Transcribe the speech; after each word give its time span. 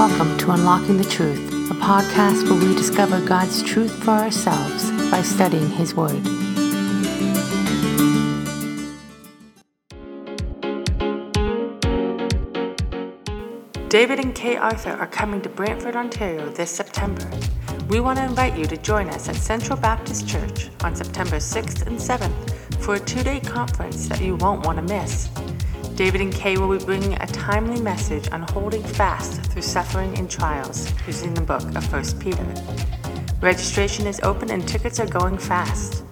Welcome 0.00 0.38
to 0.38 0.52
Unlocking 0.52 0.96
the 0.96 1.04
Truth, 1.04 1.70
a 1.70 1.74
podcast 1.74 2.48
where 2.48 2.58
we 2.58 2.74
discover 2.74 3.20
God's 3.20 3.62
truth 3.62 3.92
for 4.02 4.12
ourselves 4.12 4.90
by 5.10 5.20
studying 5.20 5.68
His 5.68 5.94
Word. 5.94 6.22
David 13.90 14.20
and 14.20 14.34
Kay 14.34 14.56
Arthur 14.56 14.92
are 14.92 15.06
coming 15.06 15.42
to 15.42 15.50
Brantford, 15.50 15.94
Ontario 15.94 16.48
this 16.48 16.70
September. 16.70 17.30
We 17.90 18.00
want 18.00 18.20
to 18.20 18.24
invite 18.24 18.56
you 18.56 18.64
to 18.68 18.78
join 18.78 19.10
us 19.10 19.28
at 19.28 19.36
Central 19.36 19.78
Baptist 19.78 20.26
Church 20.26 20.70
on 20.82 20.96
September 20.96 21.36
6th 21.36 21.86
and 21.86 21.98
7th 21.98 22.82
for 22.82 22.94
a 22.94 23.00
two 23.00 23.22
day 23.22 23.38
conference 23.40 24.08
that 24.08 24.22
you 24.22 24.36
won't 24.36 24.64
want 24.64 24.78
to 24.78 24.82
miss. 24.82 25.28
David 25.94 26.20
and 26.20 26.32
Kay 26.32 26.56
will 26.56 26.78
be 26.78 26.84
bringing 26.84 27.14
a 27.14 27.26
timely 27.26 27.80
message 27.80 28.30
on 28.30 28.42
holding 28.42 28.82
fast 28.82 29.42
through 29.46 29.62
suffering 29.62 30.16
and 30.18 30.30
trials 30.30 30.92
using 31.06 31.34
the 31.34 31.40
book 31.40 31.62
of 31.74 31.92
1 31.92 32.18
Peter. 32.18 32.46
Registration 33.40 34.06
is 34.06 34.20
open 34.22 34.50
and 34.50 34.66
tickets 34.66 35.00
are 35.00 35.06
going 35.06 35.38
fast. 35.38 36.04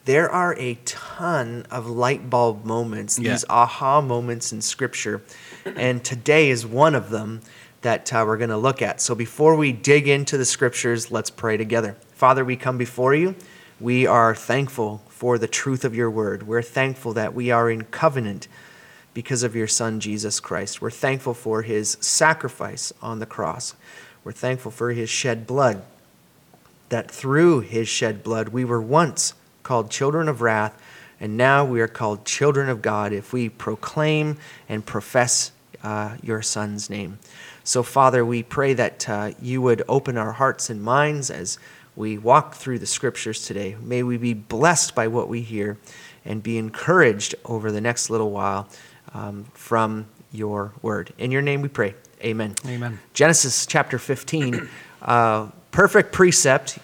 there 0.06 0.30
are 0.30 0.56
a 0.58 0.76
ton 0.86 1.66
of 1.72 1.88
light 1.88 2.30
bulb 2.30 2.66
moments, 2.66 3.18
yeah. 3.18 3.32
these 3.32 3.46
aha 3.50 4.02
moments 4.02 4.52
in 4.52 4.62
Scripture. 4.62 5.22
And 5.66 6.04
today 6.04 6.50
is 6.50 6.66
one 6.66 6.94
of 6.94 7.10
them 7.10 7.42
that 7.82 8.12
uh, 8.14 8.24
we're 8.26 8.38
going 8.38 8.50
to 8.50 8.58
look 8.58 8.82
at. 8.82 9.00
So 9.02 9.16
before 9.16 9.56
we 9.56 9.72
dig 9.72 10.08
into 10.08 10.38
the 10.38 10.46
Scriptures, 10.46 11.12
let's 11.12 11.30
pray 11.30 11.56
together. 11.58 11.96
Father, 12.12 12.44
we 12.44 12.56
come 12.56 12.78
before 12.78 13.16
you. 13.16 13.36
We 13.80 14.06
are 14.06 14.36
thankful 14.36 15.02
for 15.08 15.38
the 15.38 15.48
truth 15.48 15.86
of 15.86 15.96
your 15.96 16.10
word. 16.10 16.48
We're 16.48 16.62
thankful 16.62 17.14
that 17.14 17.34
we 17.34 17.50
are 17.52 17.70
in 17.70 17.84
covenant 17.86 18.48
because 19.14 19.44
of 19.44 19.56
your 19.56 19.68
Son, 19.68 20.00
Jesus 20.00 20.40
Christ. 20.40 20.82
We're 20.82 20.92
thankful 20.92 21.34
for 21.34 21.62
his 21.62 21.98
sacrifice 22.02 22.92
on 23.02 23.20
the 23.20 23.26
cross. 23.26 23.76
We're 24.24 24.32
thankful 24.32 24.72
for 24.72 24.92
his 24.92 25.10
shed 25.10 25.46
blood, 25.46 25.84
that 26.90 27.12
through 27.12 27.62
his 27.62 27.88
shed 27.88 28.24
blood 28.24 28.50
we 28.50 28.66
were 28.66 28.82
once 28.82 29.34
called 29.64 29.90
children 29.90 30.28
of 30.30 30.42
wrath, 30.42 30.80
and 31.20 31.38
now 31.38 31.66
we 31.66 31.82
are 31.82 31.88
called 31.88 32.26
children 32.26 32.70
of 32.70 32.82
God 32.82 33.14
if 33.14 33.34
we 33.34 33.50
proclaim 33.50 34.38
and 34.70 34.86
profess 34.86 35.52
uh, 35.84 36.16
your 36.22 36.42
Son's 36.42 36.90
name. 36.90 37.20
So, 37.64 37.82
Father, 37.82 38.26
we 38.26 38.44
pray 38.44 38.74
that 38.74 39.10
uh, 39.10 39.32
you 39.42 39.62
would 39.62 39.84
open 39.88 40.18
our 40.18 40.34
hearts 40.34 40.70
and 40.70 40.82
minds 40.82 41.30
as 41.30 41.58
we 41.96 42.18
walk 42.18 42.56
through 42.56 42.80
the 42.80 42.86
scriptures 42.86 43.46
today. 43.46 43.78
May 43.82 44.04
we 44.04 44.18
be 44.18 44.34
blessed 44.34 44.96
by 44.96 45.08
what 45.08 45.30
we 45.30 45.42
hear 45.42 45.78
and 46.26 46.42
be 46.42 46.58
encouraged 46.58 47.36
over 47.46 47.72
the 47.72 47.82
next 47.82 48.10
little 48.10 48.32
while 48.32 48.68
um, 49.14 49.46
from 49.54 50.08
your 50.32 50.74
word. 50.82 51.14
In 51.18 51.32
your 51.32 51.42
name 51.42 51.62
we 51.62 51.70
pray. 51.70 51.96
Amen. 52.24 52.56
Amen. 52.66 53.00
Genesis 53.14 53.66
chapter 53.66 54.00
15, 54.00 54.68
uh, 55.04 55.48
perfect 55.72 56.12
precept. 56.12 56.80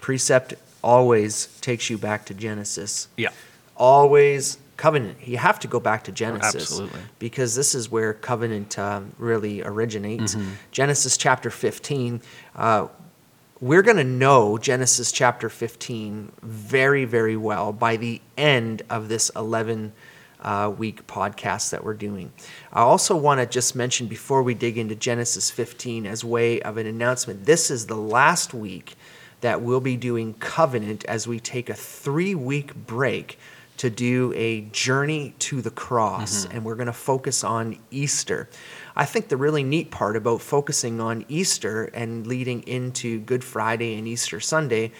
Precept 0.00 0.54
always 0.82 1.46
takes 1.60 1.90
you 1.90 1.98
back 1.98 2.26
to 2.26 2.34
Genesis. 2.34 3.08
Yeah. 3.16 3.30
Always 3.76 4.58
covenant. 4.76 5.16
You 5.26 5.38
have 5.38 5.60
to 5.60 5.68
go 5.68 5.80
back 5.80 6.04
to 6.04 6.12
Genesis. 6.12 6.54
Absolutely. 6.54 7.00
Because 7.18 7.54
this 7.54 7.74
is 7.74 7.90
where 7.90 8.14
covenant 8.14 8.78
um, 8.78 9.12
really 9.18 9.62
originates. 9.62 10.34
Mm-hmm. 10.34 10.50
Genesis 10.72 11.16
chapter 11.16 11.50
15. 11.50 12.20
Uh, 12.56 12.88
we're 13.60 13.82
going 13.82 13.96
to 13.96 14.04
know 14.04 14.58
Genesis 14.58 15.12
chapter 15.12 15.48
15 15.48 16.32
very, 16.42 17.04
very 17.04 17.36
well 17.36 17.72
by 17.72 17.96
the 17.96 18.20
end 18.36 18.82
of 18.90 19.08
this 19.08 19.30
11 19.36 19.92
uh, 20.42 20.74
week 20.76 21.06
podcast 21.06 21.70
that 21.70 21.84
we're 21.84 21.94
doing. 21.94 22.32
I 22.72 22.80
also 22.80 23.16
want 23.16 23.40
to 23.40 23.46
just 23.46 23.76
mention 23.76 24.08
before 24.08 24.42
we 24.42 24.54
dig 24.54 24.76
into 24.76 24.96
Genesis 24.96 25.50
15 25.50 26.06
as 26.06 26.24
way 26.24 26.60
of 26.60 26.76
an 26.76 26.86
announcement 26.86 27.44
this 27.44 27.70
is 27.70 27.86
the 27.86 27.96
last 27.96 28.52
week 28.52 28.96
that 29.42 29.60
we'll 29.60 29.80
be 29.80 29.96
doing 29.96 30.34
covenant 30.34 31.04
as 31.04 31.28
we 31.28 31.38
take 31.38 31.68
a 31.68 31.74
three 31.74 32.34
week 32.34 32.74
break 32.74 33.38
to 33.76 33.90
do 33.90 34.32
a 34.36 34.60
journey 34.72 35.34
to 35.38 35.60
the 35.60 35.70
cross, 35.70 36.46
and 36.46 36.64
we're 36.64 36.76
going 36.76 36.86
to 36.86 36.92
focus 36.92 37.42
on 37.42 37.76
Easter. 37.90 38.48
I 38.94 39.04
think 39.04 39.28
the 39.28 39.36
really 39.36 39.64
neat 39.64 39.90
part 39.90 40.16
about 40.16 40.40
focusing 40.40 41.00
on 41.00 41.24
Easter 41.28 41.84
and 41.94 42.26
leading 42.26 42.62
into 42.62 43.18
Good 43.20 43.42
Friday 43.42 43.98
and 43.98 44.06
Easter 44.06 44.38
Sunday 44.38 44.92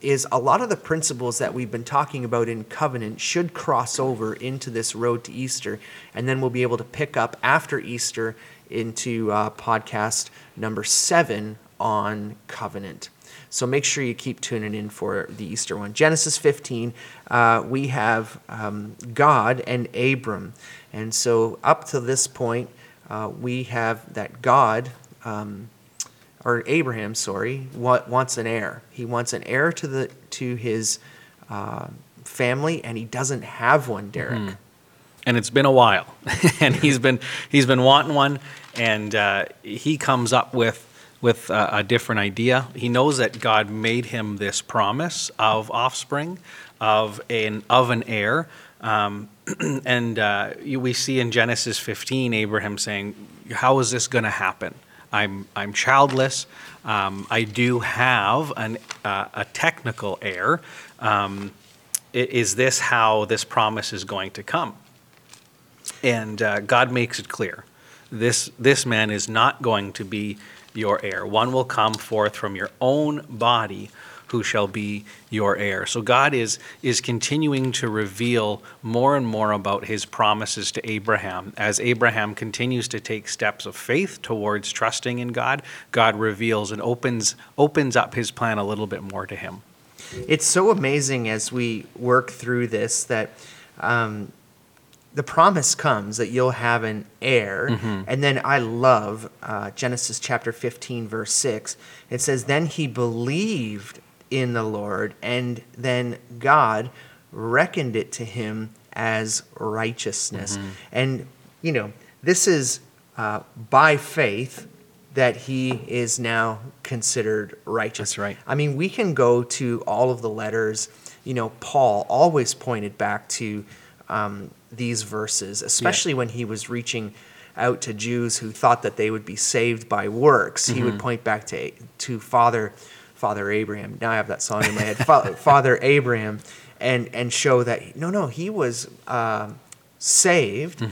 is 0.00 0.26
a 0.32 0.38
lot 0.38 0.62
of 0.62 0.70
the 0.70 0.76
principles 0.76 1.38
that 1.38 1.52
we've 1.52 1.70
been 1.70 1.84
talking 1.84 2.24
about 2.24 2.48
in 2.48 2.64
covenant 2.64 3.20
should 3.20 3.52
cross 3.52 3.98
over 3.98 4.32
into 4.34 4.70
this 4.70 4.94
road 4.94 5.24
to 5.24 5.32
Easter, 5.32 5.78
and 6.14 6.26
then 6.26 6.40
we'll 6.40 6.48
be 6.48 6.62
able 6.62 6.78
to 6.78 6.84
pick 6.84 7.16
up 7.16 7.36
after 7.42 7.78
Easter 7.78 8.36
into 8.70 9.30
uh, 9.30 9.50
podcast 9.50 10.30
number 10.56 10.84
seven 10.84 11.58
on 11.78 12.36
covenant. 12.46 13.10
So 13.50 13.66
make 13.66 13.84
sure 13.84 14.04
you 14.04 14.14
keep 14.14 14.40
tuning 14.40 14.74
in 14.74 14.88
for 14.90 15.26
the 15.28 15.44
Easter 15.44 15.76
one. 15.76 15.92
Genesis 15.92 16.38
15, 16.38 16.94
uh, 17.30 17.64
we 17.66 17.88
have 17.88 18.40
um, 18.48 18.94
God 19.12 19.60
and 19.66 19.94
Abram. 19.94 20.54
And 20.92 21.12
so 21.12 21.58
up 21.64 21.84
to 21.86 21.98
this 22.00 22.26
point, 22.28 22.70
uh, 23.08 23.28
we 23.40 23.64
have 23.64 24.14
that 24.14 24.40
God, 24.40 24.90
um, 25.24 25.68
or 26.44 26.62
Abraham, 26.66 27.14
sorry, 27.16 27.66
wa- 27.74 28.02
wants 28.06 28.38
an 28.38 28.46
heir. 28.46 28.82
He 28.90 29.04
wants 29.04 29.32
an 29.32 29.42
heir 29.44 29.72
to 29.72 29.86
the 29.88 30.10
to 30.30 30.54
his 30.54 31.00
uh, 31.50 31.88
family, 32.24 32.84
and 32.84 32.96
he 32.96 33.04
doesn't 33.04 33.42
have 33.42 33.88
one, 33.88 34.10
Derek. 34.10 34.56
and 35.26 35.36
it's 35.36 35.50
been 35.50 35.66
a 35.66 35.72
while 35.72 36.06
and 36.60 36.74
he's 36.76 36.98
been 36.98 37.18
he's 37.50 37.66
been 37.66 37.82
wanting 37.82 38.14
one 38.14 38.38
and 38.76 39.14
uh, 39.14 39.44
he 39.62 39.98
comes 39.98 40.32
up 40.32 40.54
with 40.54 40.86
with 41.20 41.50
uh, 41.50 41.68
a 41.72 41.82
different 41.82 42.18
idea. 42.18 42.68
He 42.74 42.88
knows 42.88 43.18
that 43.18 43.40
god 43.40 43.70
made 43.70 44.06
him 44.06 44.38
this 44.38 44.62
promise 44.62 45.30
of 45.38 45.70
offspring 45.70 46.38
of 46.80 47.20
an 47.28 47.62
of 47.68 47.90
an 47.90 48.02
heir. 48.04 48.48
Um, 48.80 49.28
and 49.84 50.18
uh, 50.18 50.50
we 50.64 50.92
see 50.92 51.20
in 51.20 51.30
genesis 51.30 51.78
15 51.78 52.32
abraham 52.32 52.78
saying 52.78 53.14
how 53.52 53.78
is 53.80 53.90
this 53.90 54.06
going 54.06 54.24
to 54.24 54.30
happen? 54.30 54.74
I'm 55.12 55.48
i'm 55.56 55.72
childless. 55.72 56.46
Um, 56.84 57.26
i 57.30 57.42
do 57.42 57.80
have 57.80 58.52
an, 58.56 58.78
uh, 59.04 59.26
a 59.34 59.44
technical 59.44 60.18
heir. 60.22 60.60
Um, 60.98 61.52
is 62.12 62.56
this 62.56 62.80
how 62.80 63.24
this 63.26 63.44
promise 63.44 63.92
is 63.92 64.04
going 64.04 64.32
to 64.32 64.42
come? 64.42 64.74
And 66.02 66.40
uh, 66.42 66.60
God 66.60 66.90
makes 66.90 67.18
it 67.18 67.28
clear. 67.28 67.64
This, 68.10 68.50
this 68.58 68.84
man 68.84 69.10
is 69.10 69.28
not 69.28 69.62
going 69.62 69.92
to 69.94 70.04
be 70.04 70.36
your 70.74 71.04
heir. 71.04 71.26
One 71.26 71.52
will 71.52 71.64
come 71.64 71.94
forth 71.94 72.36
from 72.36 72.56
your 72.56 72.70
own 72.80 73.24
body 73.28 73.90
who 74.30 74.42
shall 74.44 74.68
be 74.68 75.04
your 75.28 75.56
heir. 75.56 75.86
So 75.86 76.02
God 76.02 76.34
is, 76.34 76.60
is 76.82 77.00
continuing 77.00 77.72
to 77.72 77.88
reveal 77.88 78.62
more 78.80 79.16
and 79.16 79.26
more 79.26 79.50
about 79.50 79.86
his 79.86 80.04
promises 80.04 80.70
to 80.72 80.90
Abraham. 80.90 81.52
As 81.56 81.80
Abraham 81.80 82.36
continues 82.36 82.86
to 82.88 83.00
take 83.00 83.26
steps 83.26 83.66
of 83.66 83.74
faith 83.74 84.22
towards 84.22 84.70
trusting 84.70 85.18
in 85.18 85.28
God, 85.28 85.62
God 85.90 86.14
reveals 86.14 86.70
and 86.70 86.80
opens, 86.80 87.34
opens 87.58 87.96
up 87.96 88.14
his 88.14 88.30
plan 88.30 88.58
a 88.58 88.64
little 88.64 88.86
bit 88.86 89.02
more 89.02 89.26
to 89.26 89.34
him. 89.34 89.62
It's 90.28 90.46
so 90.46 90.70
amazing 90.70 91.28
as 91.28 91.50
we 91.50 91.86
work 91.96 92.30
through 92.30 92.68
this 92.68 93.04
that 93.04 93.30
um, 93.80 94.30
the 95.12 95.22
promise 95.22 95.74
comes 95.74 96.18
that 96.18 96.28
you'll 96.28 96.52
have 96.52 96.84
an 96.84 97.04
heir. 97.20 97.66
And 98.06 98.22
then 98.22 98.40
I 98.44 98.58
love 98.58 99.30
uh, 99.42 99.70
Genesis 99.72 100.20
chapter 100.20 100.52
15, 100.52 101.08
verse 101.08 101.32
6. 101.32 101.76
It 102.10 102.20
says, 102.20 102.44
Then 102.44 102.66
he 102.66 102.86
believed 102.86 104.00
in 104.30 104.52
the 104.52 104.62
Lord, 104.62 105.14
and 105.22 105.62
then 105.76 106.18
God 106.38 106.90
reckoned 107.32 107.96
it 107.96 108.12
to 108.12 108.24
him 108.24 108.70
as 108.92 109.42
righteousness. 109.58 110.58
And, 110.92 111.26
you 111.62 111.72
know, 111.72 111.92
this 112.22 112.46
is 112.46 112.80
uh, 113.16 113.40
by 113.70 113.96
faith 113.96 114.68
that 115.14 115.36
he 115.36 115.70
is 115.88 116.20
now 116.20 116.60
considered 116.84 117.58
righteous. 117.64 118.10
That's 118.10 118.18
right. 118.18 118.36
I 118.46 118.54
mean, 118.54 118.76
we 118.76 118.88
can 118.88 119.14
go 119.14 119.42
to 119.42 119.82
all 119.86 120.12
of 120.12 120.22
the 120.22 120.28
letters. 120.28 120.88
You 121.24 121.34
know, 121.34 121.48
Paul 121.58 122.06
always 122.08 122.54
pointed 122.54 122.96
back 122.96 123.28
to 123.30 123.64
um, 124.08 124.50
these 124.72 125.02
verses, 125.02 125.62
especially 125.62 126.14
when 126.14 126.28
he 126.30 126.44
was 126.44 126.68
reaching 126.68 127.14
out 127.56 127.80
to 127.82 127.92
Jews 127.92 128.38
who 128.38 128.52
thought 128.52 128.82
that 128.82 128.96
they 128.96 129.10
would 129.10 129.24
be 129.24 129.36
saved 129.36 129.88
by 129.88 130.08
works. 130.08 130.66
He 130.68 130.82
would 130.82 130.98
point 130.98 131.24
back 131.24 131.46
to 131.48 131.72
to 131.98 132.20
Father 132.20 132.72
Father 133.14 133.50
Abraham. 133.50 133.98
Now 134.00 134.10
I 134.12 134.16
have 134.16 134.28
that 134.28 134.42
song 134.42 134.64
in 134.64 134.74
my 134.74 134.82
head. 134.82 134.96
Father 135.36 135.78
Abraham, 135.82 136.38
and 136.80 137.08
and 137.14 137.32
show 137.32 137.62
that 137.64 137.96
no, 137.96 138.10
no, 138.10 138.28
he 138.28 138.50
was. 138.50 138.88
um 139.06 139.58
saved 140.02 140.82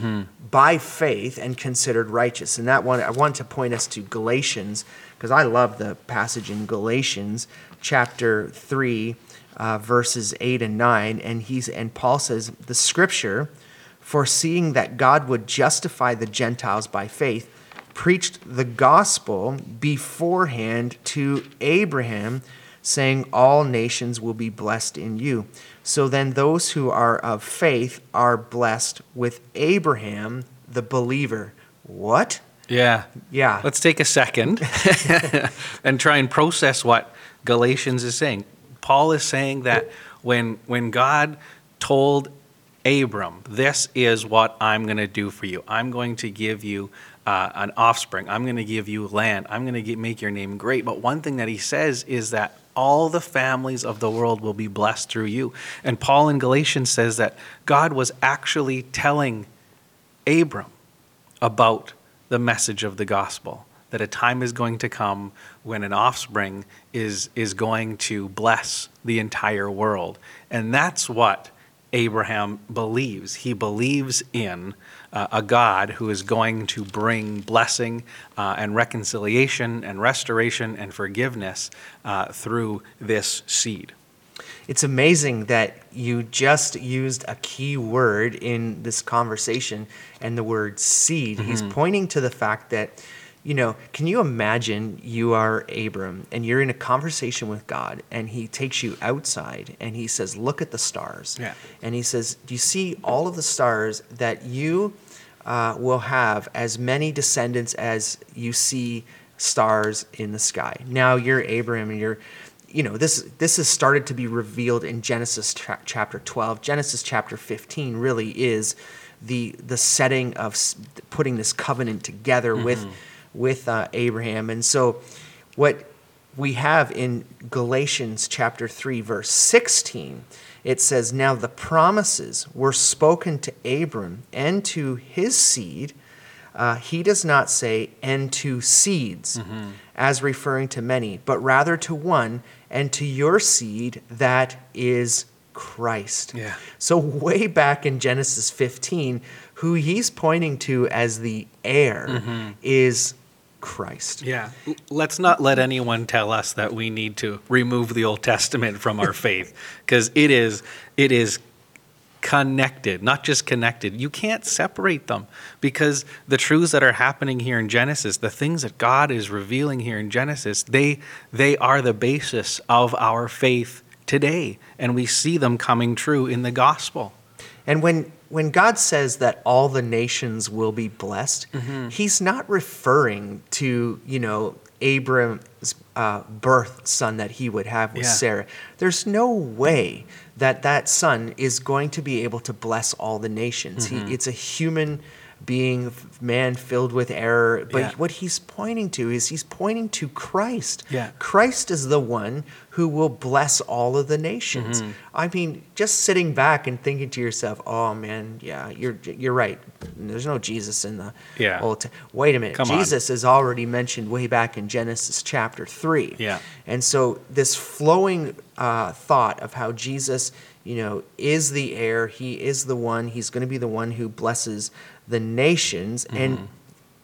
by 0.51 0.77
faith 0.77 1.39
and 1.39 1.57
considered 1.57 2.11
righteous. 2.11 2.59
And 2.59 2.69
that 2.69 2.85
one, 2.85 3.01
I 3.01 3.11
want 3.11 3.37
to 3.37 3.45
point 3.45 3.73
us 3.73 3.87
to 3.87 4.03
Galatians 4.03 4.85
because 5.17 5.31
I 5.31 5.45
love 5.45 5.79
the 5.79 5.95
passage 6.07 6.51
in 6.51 6.67
Galatians 6.67 7.49
chapter 7.81 8.51
3, 8.51 9.17
uh, 9.57 9.79
verses 9.79 10.35
8 10.43 10.61
and 10.61 10.77
9. 10.77 11.21
And, 11.21 11.41
he's, 11.41 11.71
and 11.71 11.95
Paul 11.95 12.19
says, 12.19 12.51
The 12.67 12.75
scripture, 12.75 13.49
foreseeing 14.09 14.73
that 14.73 14.97
God 14.97 15.29
would 15.29 15.47
justify 15.47 16.15
the 16.15 16.25
Gentiles 16.25 16.87
by 16.87 17.07
faith, 17.07 17.47
preached 17.93 18.39
the 18.47 18.65
gospel 18.65 19.59
beforehand 19.79 20.97
to 21.05 21.45
Abraham, 21.61 22.41
saying, 22.81 23.27
All 23.35 23.65
nations 23.65 24.19
will 24.19 24.33
be 24.33 24.49
blessed 24.49 24.97
in 24.97 25.19
you. 25.19 25.45
So 25.83 26.09
then 26.09 26.31
those 26.31 26.71
who 26.71 26.89
are 26.89 27.19
of 27.19 27.43
faith 27.43 28.01
are 28.15 28.39
blessed 28.39 29.03
with 29.15 29.43
Abraham, 29.55 30.45
the 30.67 30.81
believer. 30.81 31.53
What? 31.83 32.41
Yeah. 32.67 33.05
Yeah. 33.31 33.61
Let's 33.63 33.79
take 33.79 34.01
a 34.01 34.07
second 34.07 34.63
and 35.85 36.01
try 36.01 36.17
and 36.17 36.31
process 36.31 36.83
what 36.83 37.15
Galatians 37.45 38.05
is 38.05 38.15
saying. 38.15 38.47
Paul 38.81 39.13
is 39.13 39.23
saying 39.23 39.65
that 39.65 39.91
when 40.23 40.59
when 40.67 40.91
God 40.91 41.37
told 41.79 42.31
Abram, 42.85 43.43
"This 43.49 43.89
is 43.95 44.25
what 44.25 44.57
I'm 44.61 44.85
going 44.85 44.99
to 44.99 45.07
do 45.07 45.31
for 45.31 45.47
you. 45.47 45.65
I'm 45.69 45.91
going 45.91 46.17
to 46.17 46.31
give 46.31 46.65
you 46.65 46.91
uh, 47.27 47.51
an 47.55 47.73
offspring. 47.77 48.29
I'm 48.29 48.45
going 48.45 48.57
to 48.57 48.65
give 48.65 48.89
you 48.89 49.07
land. 49.09 49.47
I'm 49.51 49.67
going 49.67 49.83
to 49.83 49.97
make 49.97 50.21
your 50.21 50.31
name 50.31 50.57
great." 50.57 50.85
But 50.85 51.01
one 51.01 51.21
thing 51.21 51.37
that 51.37 51.49
he 51.49 51.59
says 51.59 52.05
is 52.05 52.31
that 52.31 52.59
all 52.79 53.09
the 53.09 53.21
families 53.21 53.85
of 53.85 53.99
the 53.99 54.09
world 54.09 54.41
will 54.41 54.55
be 54.55 54.69
blessed 54.69 55.11
through 55.11 55.25
you. 55.25 55.53
And 55.83 55.99
Paul 55.99 56.29
in 56.29 56.39
Galatians 56.39 56.91
says 56.91 57.17
that 57.17 57.37
God 57.67 57.93
was 57.93 58.13
actually 58.23 58.83
telling 58.83 59.47
Abram 60.29 60.71
about 61.43 61.93
the 62.29 62.39
message 62.39 62.85
of 62.85 62.97
the 62.97 63.05
gospel 63.05 63.67
that 63.91 64.01
a 64.01 64.07
time 64.07 64.43
is 64.43 64.53
going 64.53 64.79
to 64.79 64.89
come 64.89 65.33
when 65.63 65.83
an 65.83 65.93
offspring 65.93 66.65
is 66.93 67.31
is 67.35 67.55
going 67.55 67.97
to 67.97 68.29
bless 68.29 68.89
the 69.05 69.19
entire 69.19 69.71
world 69.71 70.19
and 70.51 70.73
that's 70.75 71.09
what 71.09 71.51
Abraham 71.93 72.61
believes. 72.73 73.35
He 73.35 73.53
believes 73.53 74.23
in 74.33 74.75
uh, 75.13 75.29
a 75.33 75.43
God 75.43 75.91
who 75.91 76.11
is 76.11 76.23
going 76.23 76.67
to 76.69 76.85
bring 76.85 77.41
blessing 77.41 78.05
uh, 78.37 78.57
and 78.59 78.75
reconciliation 78.75 79.85
and 79.85 80.01
restoration 80.01 80.77
and 80.77 80.93
forgiveness 80.93 81.71
uh, 82.05 82.27
through 82.27 82.83
this 83.01 83.43
seed. 83.47 83.93
It's 84.69 84.85
amazing 84.85 85.47
that 85.47 85.79
you 85.93 86.25
just 86.25 86.79
used 86.79 87.25
a 87.27 87.37
key 87.37 87.79
word 87.79 88.35
in 88.35 88.83
this 88.83 89.01
conversation 89.01 89.87
and 90.21 90.37
the 90.37 90.45
word 90.45 90.79
seed. 90.79 91.41
He's 91.41 91.63
pointing 91.63 92.07
to 92.09 92.21
the 92.21 92.29
fact 92.31 92.69
that, 92.71 93.03
you 93.49 93.55
know, 93.55 93.77
can 93.95 94.07
you 94.07 94.21
imagine 94.21 95.01
you 95.03 95.33
are 95.33 95.65
Abram 95.75 96.27
and 96.31 96.45
you're 96.45 96.61
in 96.61 96.69
a 96.69 96.75
conversation 96.75 97.49
with 97.49 97.67
God 97.67 98.03
and 98.11 98.29
he 98.29 98.47
takes 98.47 98.83
you 98.83 98.99
outside 99.01 99.75
and 99.81 99.97
he 99.97 100.07
says, 100.07 100.37
Look 100.37 100.61
at 100.61 100.71
the 100.71 100.77
stars. 100.77 101.39
Yeah. 101.41 101.55
And 101.81 101.95
he 101.95 102.03
says, 102.03 102.37
Do 102.45 102.53
you 102.53 102.59
see 102.59 102.99
all 103.03 103.27
of 103.27 103.37
the 103.37 103.43
stars 103.43 104.03
that 104.11 104.45
you 104.45 104.93
uh, 105.47 105.77
will 105.79 106.01
have 106.01 106.51
as 106.53 106.79
many 106.79 107.11
descendants 107.11 107.73
as 107.73 108.19
you 108.35 108.53
see 108.53 109.07
stars 109.39 110.05
in 110.13 110.33
the 110.33 110.39
sky? 110.39 110.77
Now 110.87 111.17
you're 111.17 111.41
Abram 111.41 111.89
and 111.89 111.99
you're, 111.99 112.19
you 112.69 112.83
know, 112.83 112.99
this 112.99 113.23
this 113.39 113.57
has 113.57 113.67
started 113.67 114.07
to 114.09 114.13
be 114.13 114.27
revealed 114.27 114.85
in 114.85 115.01
Genesis 115.01 115.55
tra- 115.55 115.81
chapter 115.87 116.19
12. 116.19 116.61
Genesis 116.61 117.03
chapter 117.03 117.39
15 117.39 117.97
really 117.97 118.39
is 118.39 118.77
the 119.23 119.53
the 119.67 119.79
setting 119.79 120.37
of 120.37 120.53
s- 120.53 120.77
putting 121.09 121.37
this 121.37 121.55
covenant 121.55 122.05
together 122.05 122.55
with 122.55 122.87
with 123.39 123.69
uh, 123.69 123.89
Abraham. 123.93 124.51
And 124.51 124.65
so 124.65 125.01
what 125.57 125.85
we 126.37 126.55
have 126.55 126.91
in 126.93 127.25
Galatians 127.51 128.29
chapter 128.29 128.69
3 128.69 129.01
verse 129.01 129.31
16 129.31 130.25
it 130.65 130.81
says 130.81 131.13
now 131.13 131.35
the 131.35 131.49
promises 131.49 132.47
were 132.55 132.73
spoken 132.73 133.39
to 133.39 133.53
Abram 133.65 134.23
and 134.33 134.65
to 134.67 134.97
his 134.97 135.37
seed 135.37 135.95
uh, 136.55 136.75
he 136.77 137.03
does 137.03 137.25
not 137.25 137.49
say 137.51 137.91
and 138.03 138.33
to 138.33 138.61
seeds 138.61 139.41
as 139.97 140.23
referring 140.23 140.69
to 140.69 140.83
many 140.83 141.19
but 141.25 141.39
rather 141.39 141.77
to 141.79 141.95
one 141.95 142.43
and 142.71 142.93
to 142.93 143.05
your 143.05 143.41
seed 143.41 144.03
that 144.11 144.57
is 144.75 145.25
Christ 145.55 146.35
Yeah. 146.35 146.55
so 146.79 146.97
way 146.99 147.47
back 147.49 147.85
in 147.87 147.99
Genesis 147.99 148.49
15 148.51 149.21
who 149.55 149.75
he's 149.75 150.09
pointing 150.11 150.57
to 150.59 150.87
as 150.89 151.19
the 151.21 151.49
heir 151.65 152.23
is 152.63 153.15
Christ 153.61 154.23
Yeah. 154.23 154.51
Let's 154.89 155.19
not 155.19 155.41
let 155.41 155.59
anyone 155.59 156.07
tell 156.07 156.31
us 156.31 156.53
that 156.53 156.73
we 156.73 156.91
need 156.91 157.17
to 157.19 157.41
remove 157.49 157.95
the 157.95 158.05
Old 158.05 158.23
Testament 158.23 158.79
from 158.79 159.01
our 159.01 159.13
faith 159.29 159.55
because 159.85 160.11
it 160.15 160.31
is 160.31 160.63
it 160.97 161.11
is 161.11 161.39
connected, 162.21 163.03
not 163.03 163.25
just 163.25 163.47
connected. 163.47 164.01
You 164.01 164.11
can't 164.11 164.45
separate 164.45 165.07
them 165.07 165.27
because 165.61 166.05
the 166.27 166.37
truths 166.37 166.73
that 166.73 166.83
are 166.83 166.93
happening 166.93 167.41
here 167.41 167.59
in 167.59 167.69
Genesis, 167.69 168.17
the 168.17 168.31
things 168.31 168.63
that 168.63 168.77
God 168.79 169.11
is 169.11 169.31
revealing 169.31 169.81
here 169.81 169.99
in 169.99 170.11
Genesis, 170.11 170.63
they 170.63 171.01
they 171.33 171.57
are 171.59 171.83
the 171.83 171.95
basis 171.95 172.61
of 172.69 172.95
our 172.97 173.29
faith 173.29 173.83
today 174.07 174.59
and 174.79 174.95
we 174.95 175.07
see 175.07 175.37
them 175.37 175.59
coming 175.59 175.95
true 175.95 176.27
in 176.27 176.43
the 176.43 176.51
gospel. 176.51 177.13
And 177.67 177.83
when 177.83 178.13
when 178.29 178.51
God 178.51 178.79
says 178.79 179.17
that 179.17 179.41
all 179.45 179.69
the 179.69 179.83
nations 179.83 180.51
will 180.51 180.73
be 180.73 180.89
blessed, 180.89 181.47
Mm-hmm. 181.53 181.89
He's 181.89 182.21
not 182.21 182.49
referring 182.49 183.43
to 183.53 184.01
you 184.07 184.19
know 184.19 184.55
Abram's 184.81 185.75
uh, 185.97 186.23
birth 186.23 186.87
son 186.87 187.17
that 187.17 187.33
he 187.33 187.49
would 187.49 187.67
have 187.67 187.93
with 187.95 188.05
Yeah. 188.05 188.09
Sarah. 188.13 188.47
There's 188.79 189.07
no 189.07 189.33
way 189.33 190.07
that 190.37 190.63
that 190.63 190.89
son 190.89 191.35
is 191.37 191.59
going 191.59 191.91
to 191.91 192.03
be 192.03 192.23
able 192.23 192.41
to 192.41 192.53
bless 192.53 192.95
all 192.95 193.19
the 193.19 193.29
nations. 193.29 193.89
Mm-hmm. 193.89 194.07
He, 194.07 194.15
it's 194.15 194.27
a 194.27 194.33
human 194.33 195.01
being, 195.49 195.91
man 196.21 196.55
filled 196.55 196.93
with 196.93 197.11
error. 197.11 197.67
But 197.73 197.79
Yeah. 197.79 197.91
what 197.97 198.11
he's 198.11 198.39
pointing 198.39 198.91
to 198.91 199.11
is 199.11 199.29
he's 199.29 199.43
pointing 199.43 199.89
to 199.89 200.09
Christ. 200.11 200.85
Yeah. 200.91 201.11
Christ 201.19 201.71
is 201.71 201.89
the 201.89 201.99
one 201.99 202.45
who 202.73 202.87
will 202.87 203.09
bless 203.09 203.61
all 203.63 203.97
of 203.97 204.07
the 204.09 204.19
nations. 204.19 204.83
Mm-hmm. 204.83 204.91
I 205.15 205.29
mean, 205.33 205.63
just 205.75 206.01
sitting 206.01 206.35
back 206.35 206.67
and 206.67 206.81
thinking 206.81 207.09
to 207.11 207.21
yourself, 207.21 207.61
"Oh 207.67 207.95
man, 207.95 208.39
yeah, 208.43 208.69
you're 208.69 208.99
you're 209.03 209.33
right. 209.33 209.59
There's 209.97 210.27
no 210.27 210.39
Jesus 210.39 210.85
in 210.85 210.99
the 210.99 211.13
Yeah. 211.39 211.61
Old 211.63 211.87
Wait 212.13 212.35
a 212.37 212.39
minute, 212.39 212.55
Come 212.57 212.71
on. 212.71 212.79
Jesus 212.79 213.09
is 213.11 213.25
already 213.25 213.65
mentioned 213.67 214.11
way 214.11 214.27
back 214.29 214.59
in 214.59 214.69
Genesis 214.69 215.23
chapter 215.23 215.65
three. 215.67 216.15
Yeah. 216.19 216.39
and 216.67 216.85
so 216.85 217.21
this 217.31 217.55
flowing 217.57 218.37
uh, 218.59 218.93
thought 218.93 219.41
of 219.41 219.55
how 219.55 219.73
Jesus, 219.73 220.31
you 220.63 220.77
know, 220.77 221.03
is 221.17 221.51
the 221.53 221.75
heir. 221.75 222.07
He 222.09 222.35
is 222.35 222.67
the 222.67 222.77
one. 222.77 223.09
He's 223.09 223.31
going 223.31 223.41
to 223.41 223.47
be 223.49 223.59
the 223.59 223.69
one 223.69 223.93
who 223.93 224.09
blesses 224.09 224.71
the 225.09 225.21
nations, 225.21 226.05
Mm-hmm. 226.07 226.17
and 226.17 226.49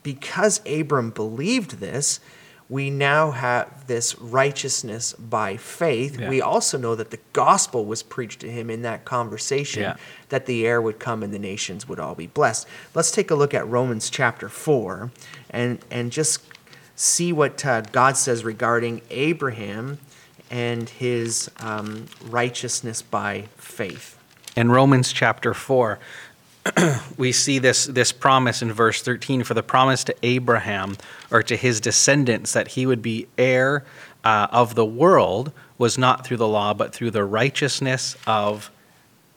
because 0.02 0.60
Abram 0.66 1.10
believed 1.10 1.78
this, 1.80 2.20
we 2.68 2.90
now 2.90 3.30
have 3.30 3.86
this 3.86 4.18
righteousness 4.18 5.12
by 5.14 5.56
faith. 5.56 6.18
Yeah. 6.18 6.28
We 6.28 6.40
also 6.42 6.76
know 6.78 6.94
that 6.94 7.10
the 7.10 7.18
gospel 7.32 7.84
was 7.84 8.02
preached 8.02 8.40
to 8.40 8.50
him 8.50 8.68
in 8.70 8.82
that 8.82 9.04
conversation 9.04 9.82
Yeah. 9.82 9.96
that 10.30 10.46
the 10.46 10.66
heir 10.66 10.80
would 10.80 10.98
come 10.98 11.22
and 11.22 11.32
the 11.32 11.38
nations 11.38 11.88
would 11.88 11.98
all 12.00 12.14
be 12.14 12.26
blessed. 12.26 12.66
Let's 12.94 13.10
take 13.10 13.30
a 13.30 13.34
look 13.34 13.54
at 13.54 13.66
Romans 13.68 14.10
chapter 14.10 14.48
4 14.48 15.10
and, 15.50 15.78
and 15.90 16.10
just 16.12 16.42
see 16.96 17.32
what 17.32 17.64
uh, 17.66 17.80
God 17.82 18.16
says 18.16 18.44
regarding 18.44 19.02
Abraham 19.10 19.98
and 20.50 20.88
his 20.88 21.50
um, 21.60 22.06
righteousness 22.28 23.02
by 23.02 23.48
faith. 23.56 24.18
In 24.56 24.70
Romans 24.70 25.12
chapter 25.12 25.52
4, 25.52 25.98
we 27.16 27.32
see 27.32 27.58
this, 27.58 27.84
this 27.86 28.12
promise 28.12 28.62
in 28.62 28.72
verse 28.72 29.02
13 29.02 29.44
for 29.44 29.54
the 29.54 29.62
promise 29.62 30.04
to 30.04 30.14
Abraham 30.22 30.96
or 31.30 31.42
to 31.42 31.56
his 31.56 31.80
descendants 31.80 32.52
that 32.52 32.68
he 32.68 32.86
would 32.86 33.02
be 33.02 33.26
heir 33.36 33.84
uh, 34.24 34.48
of 34.50 34.74
the 34.74 34.84
world 34.84 35.52
was 35.76 35.98
not 35.98 36.26
through 36.26 36.38
the 36.38 36.48
law, 36.48 36.72
but 36.72 36.94
through 36.94 37.10
the 37.10 37.24
righteousness 37.24 38.16
of 38.26 38.70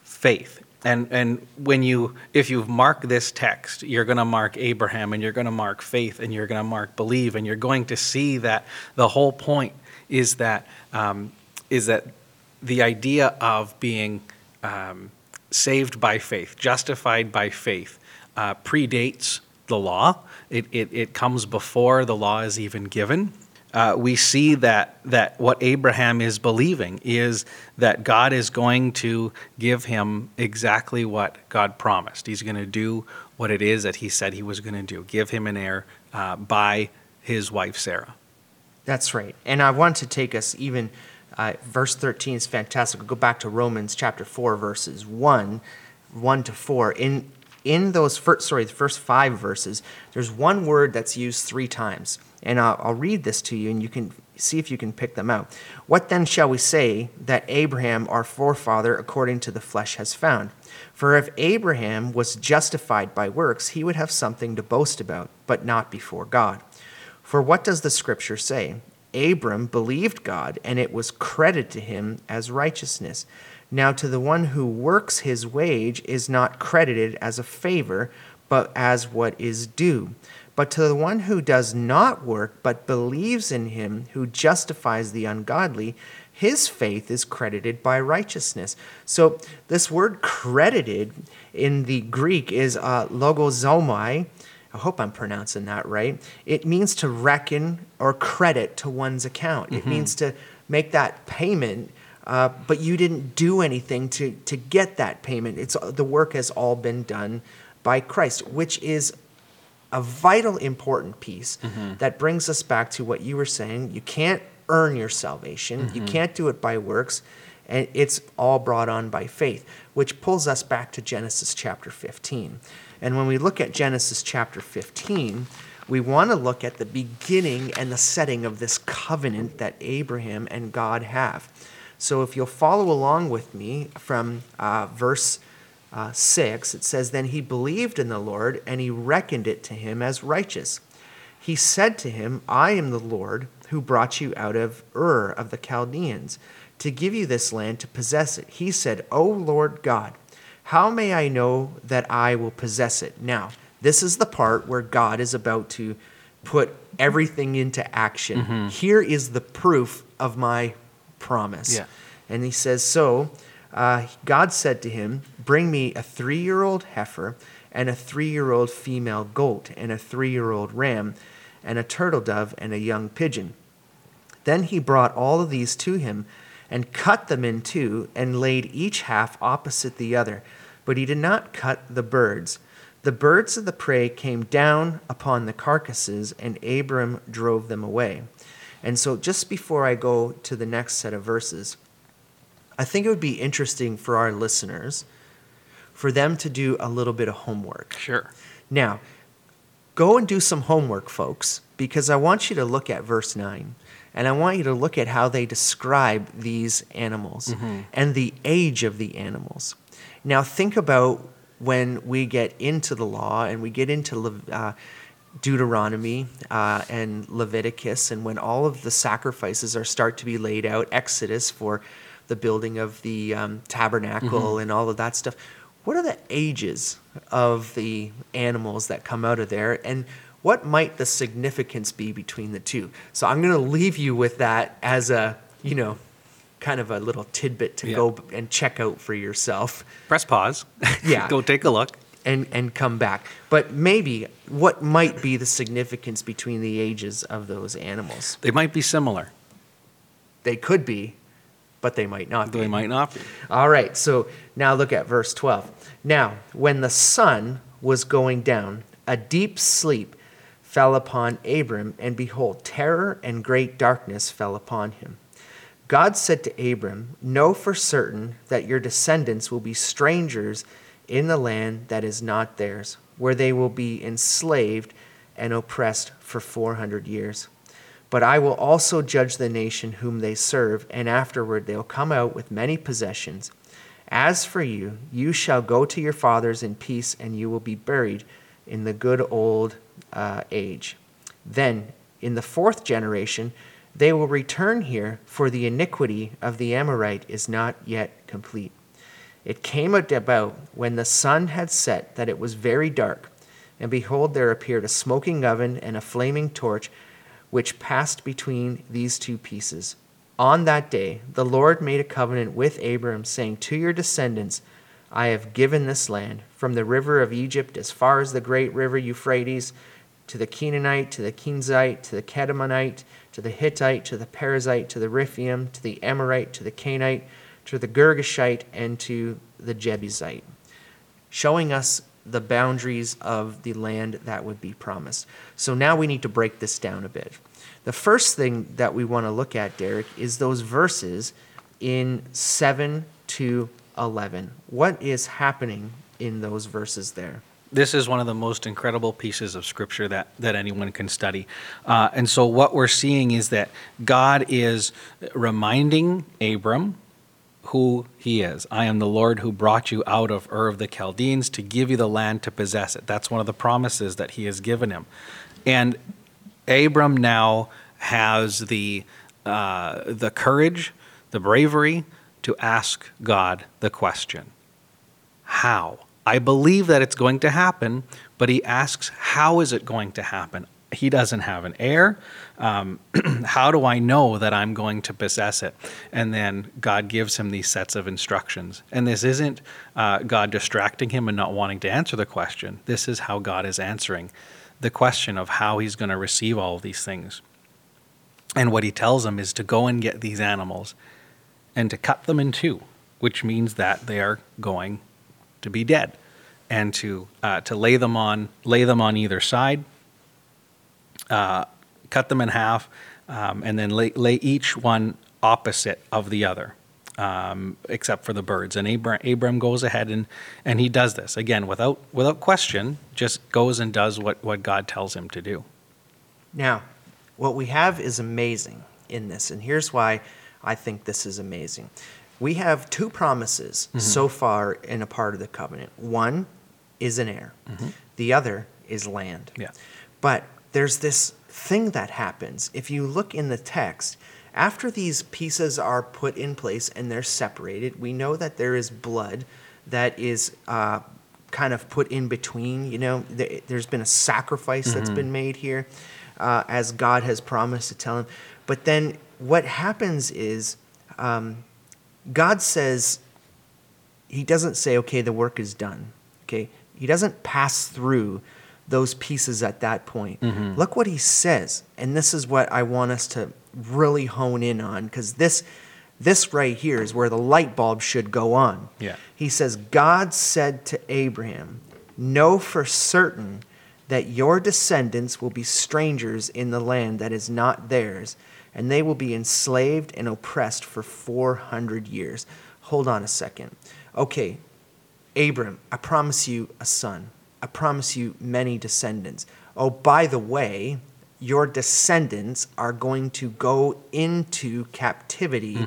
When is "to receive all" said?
396.09-396.75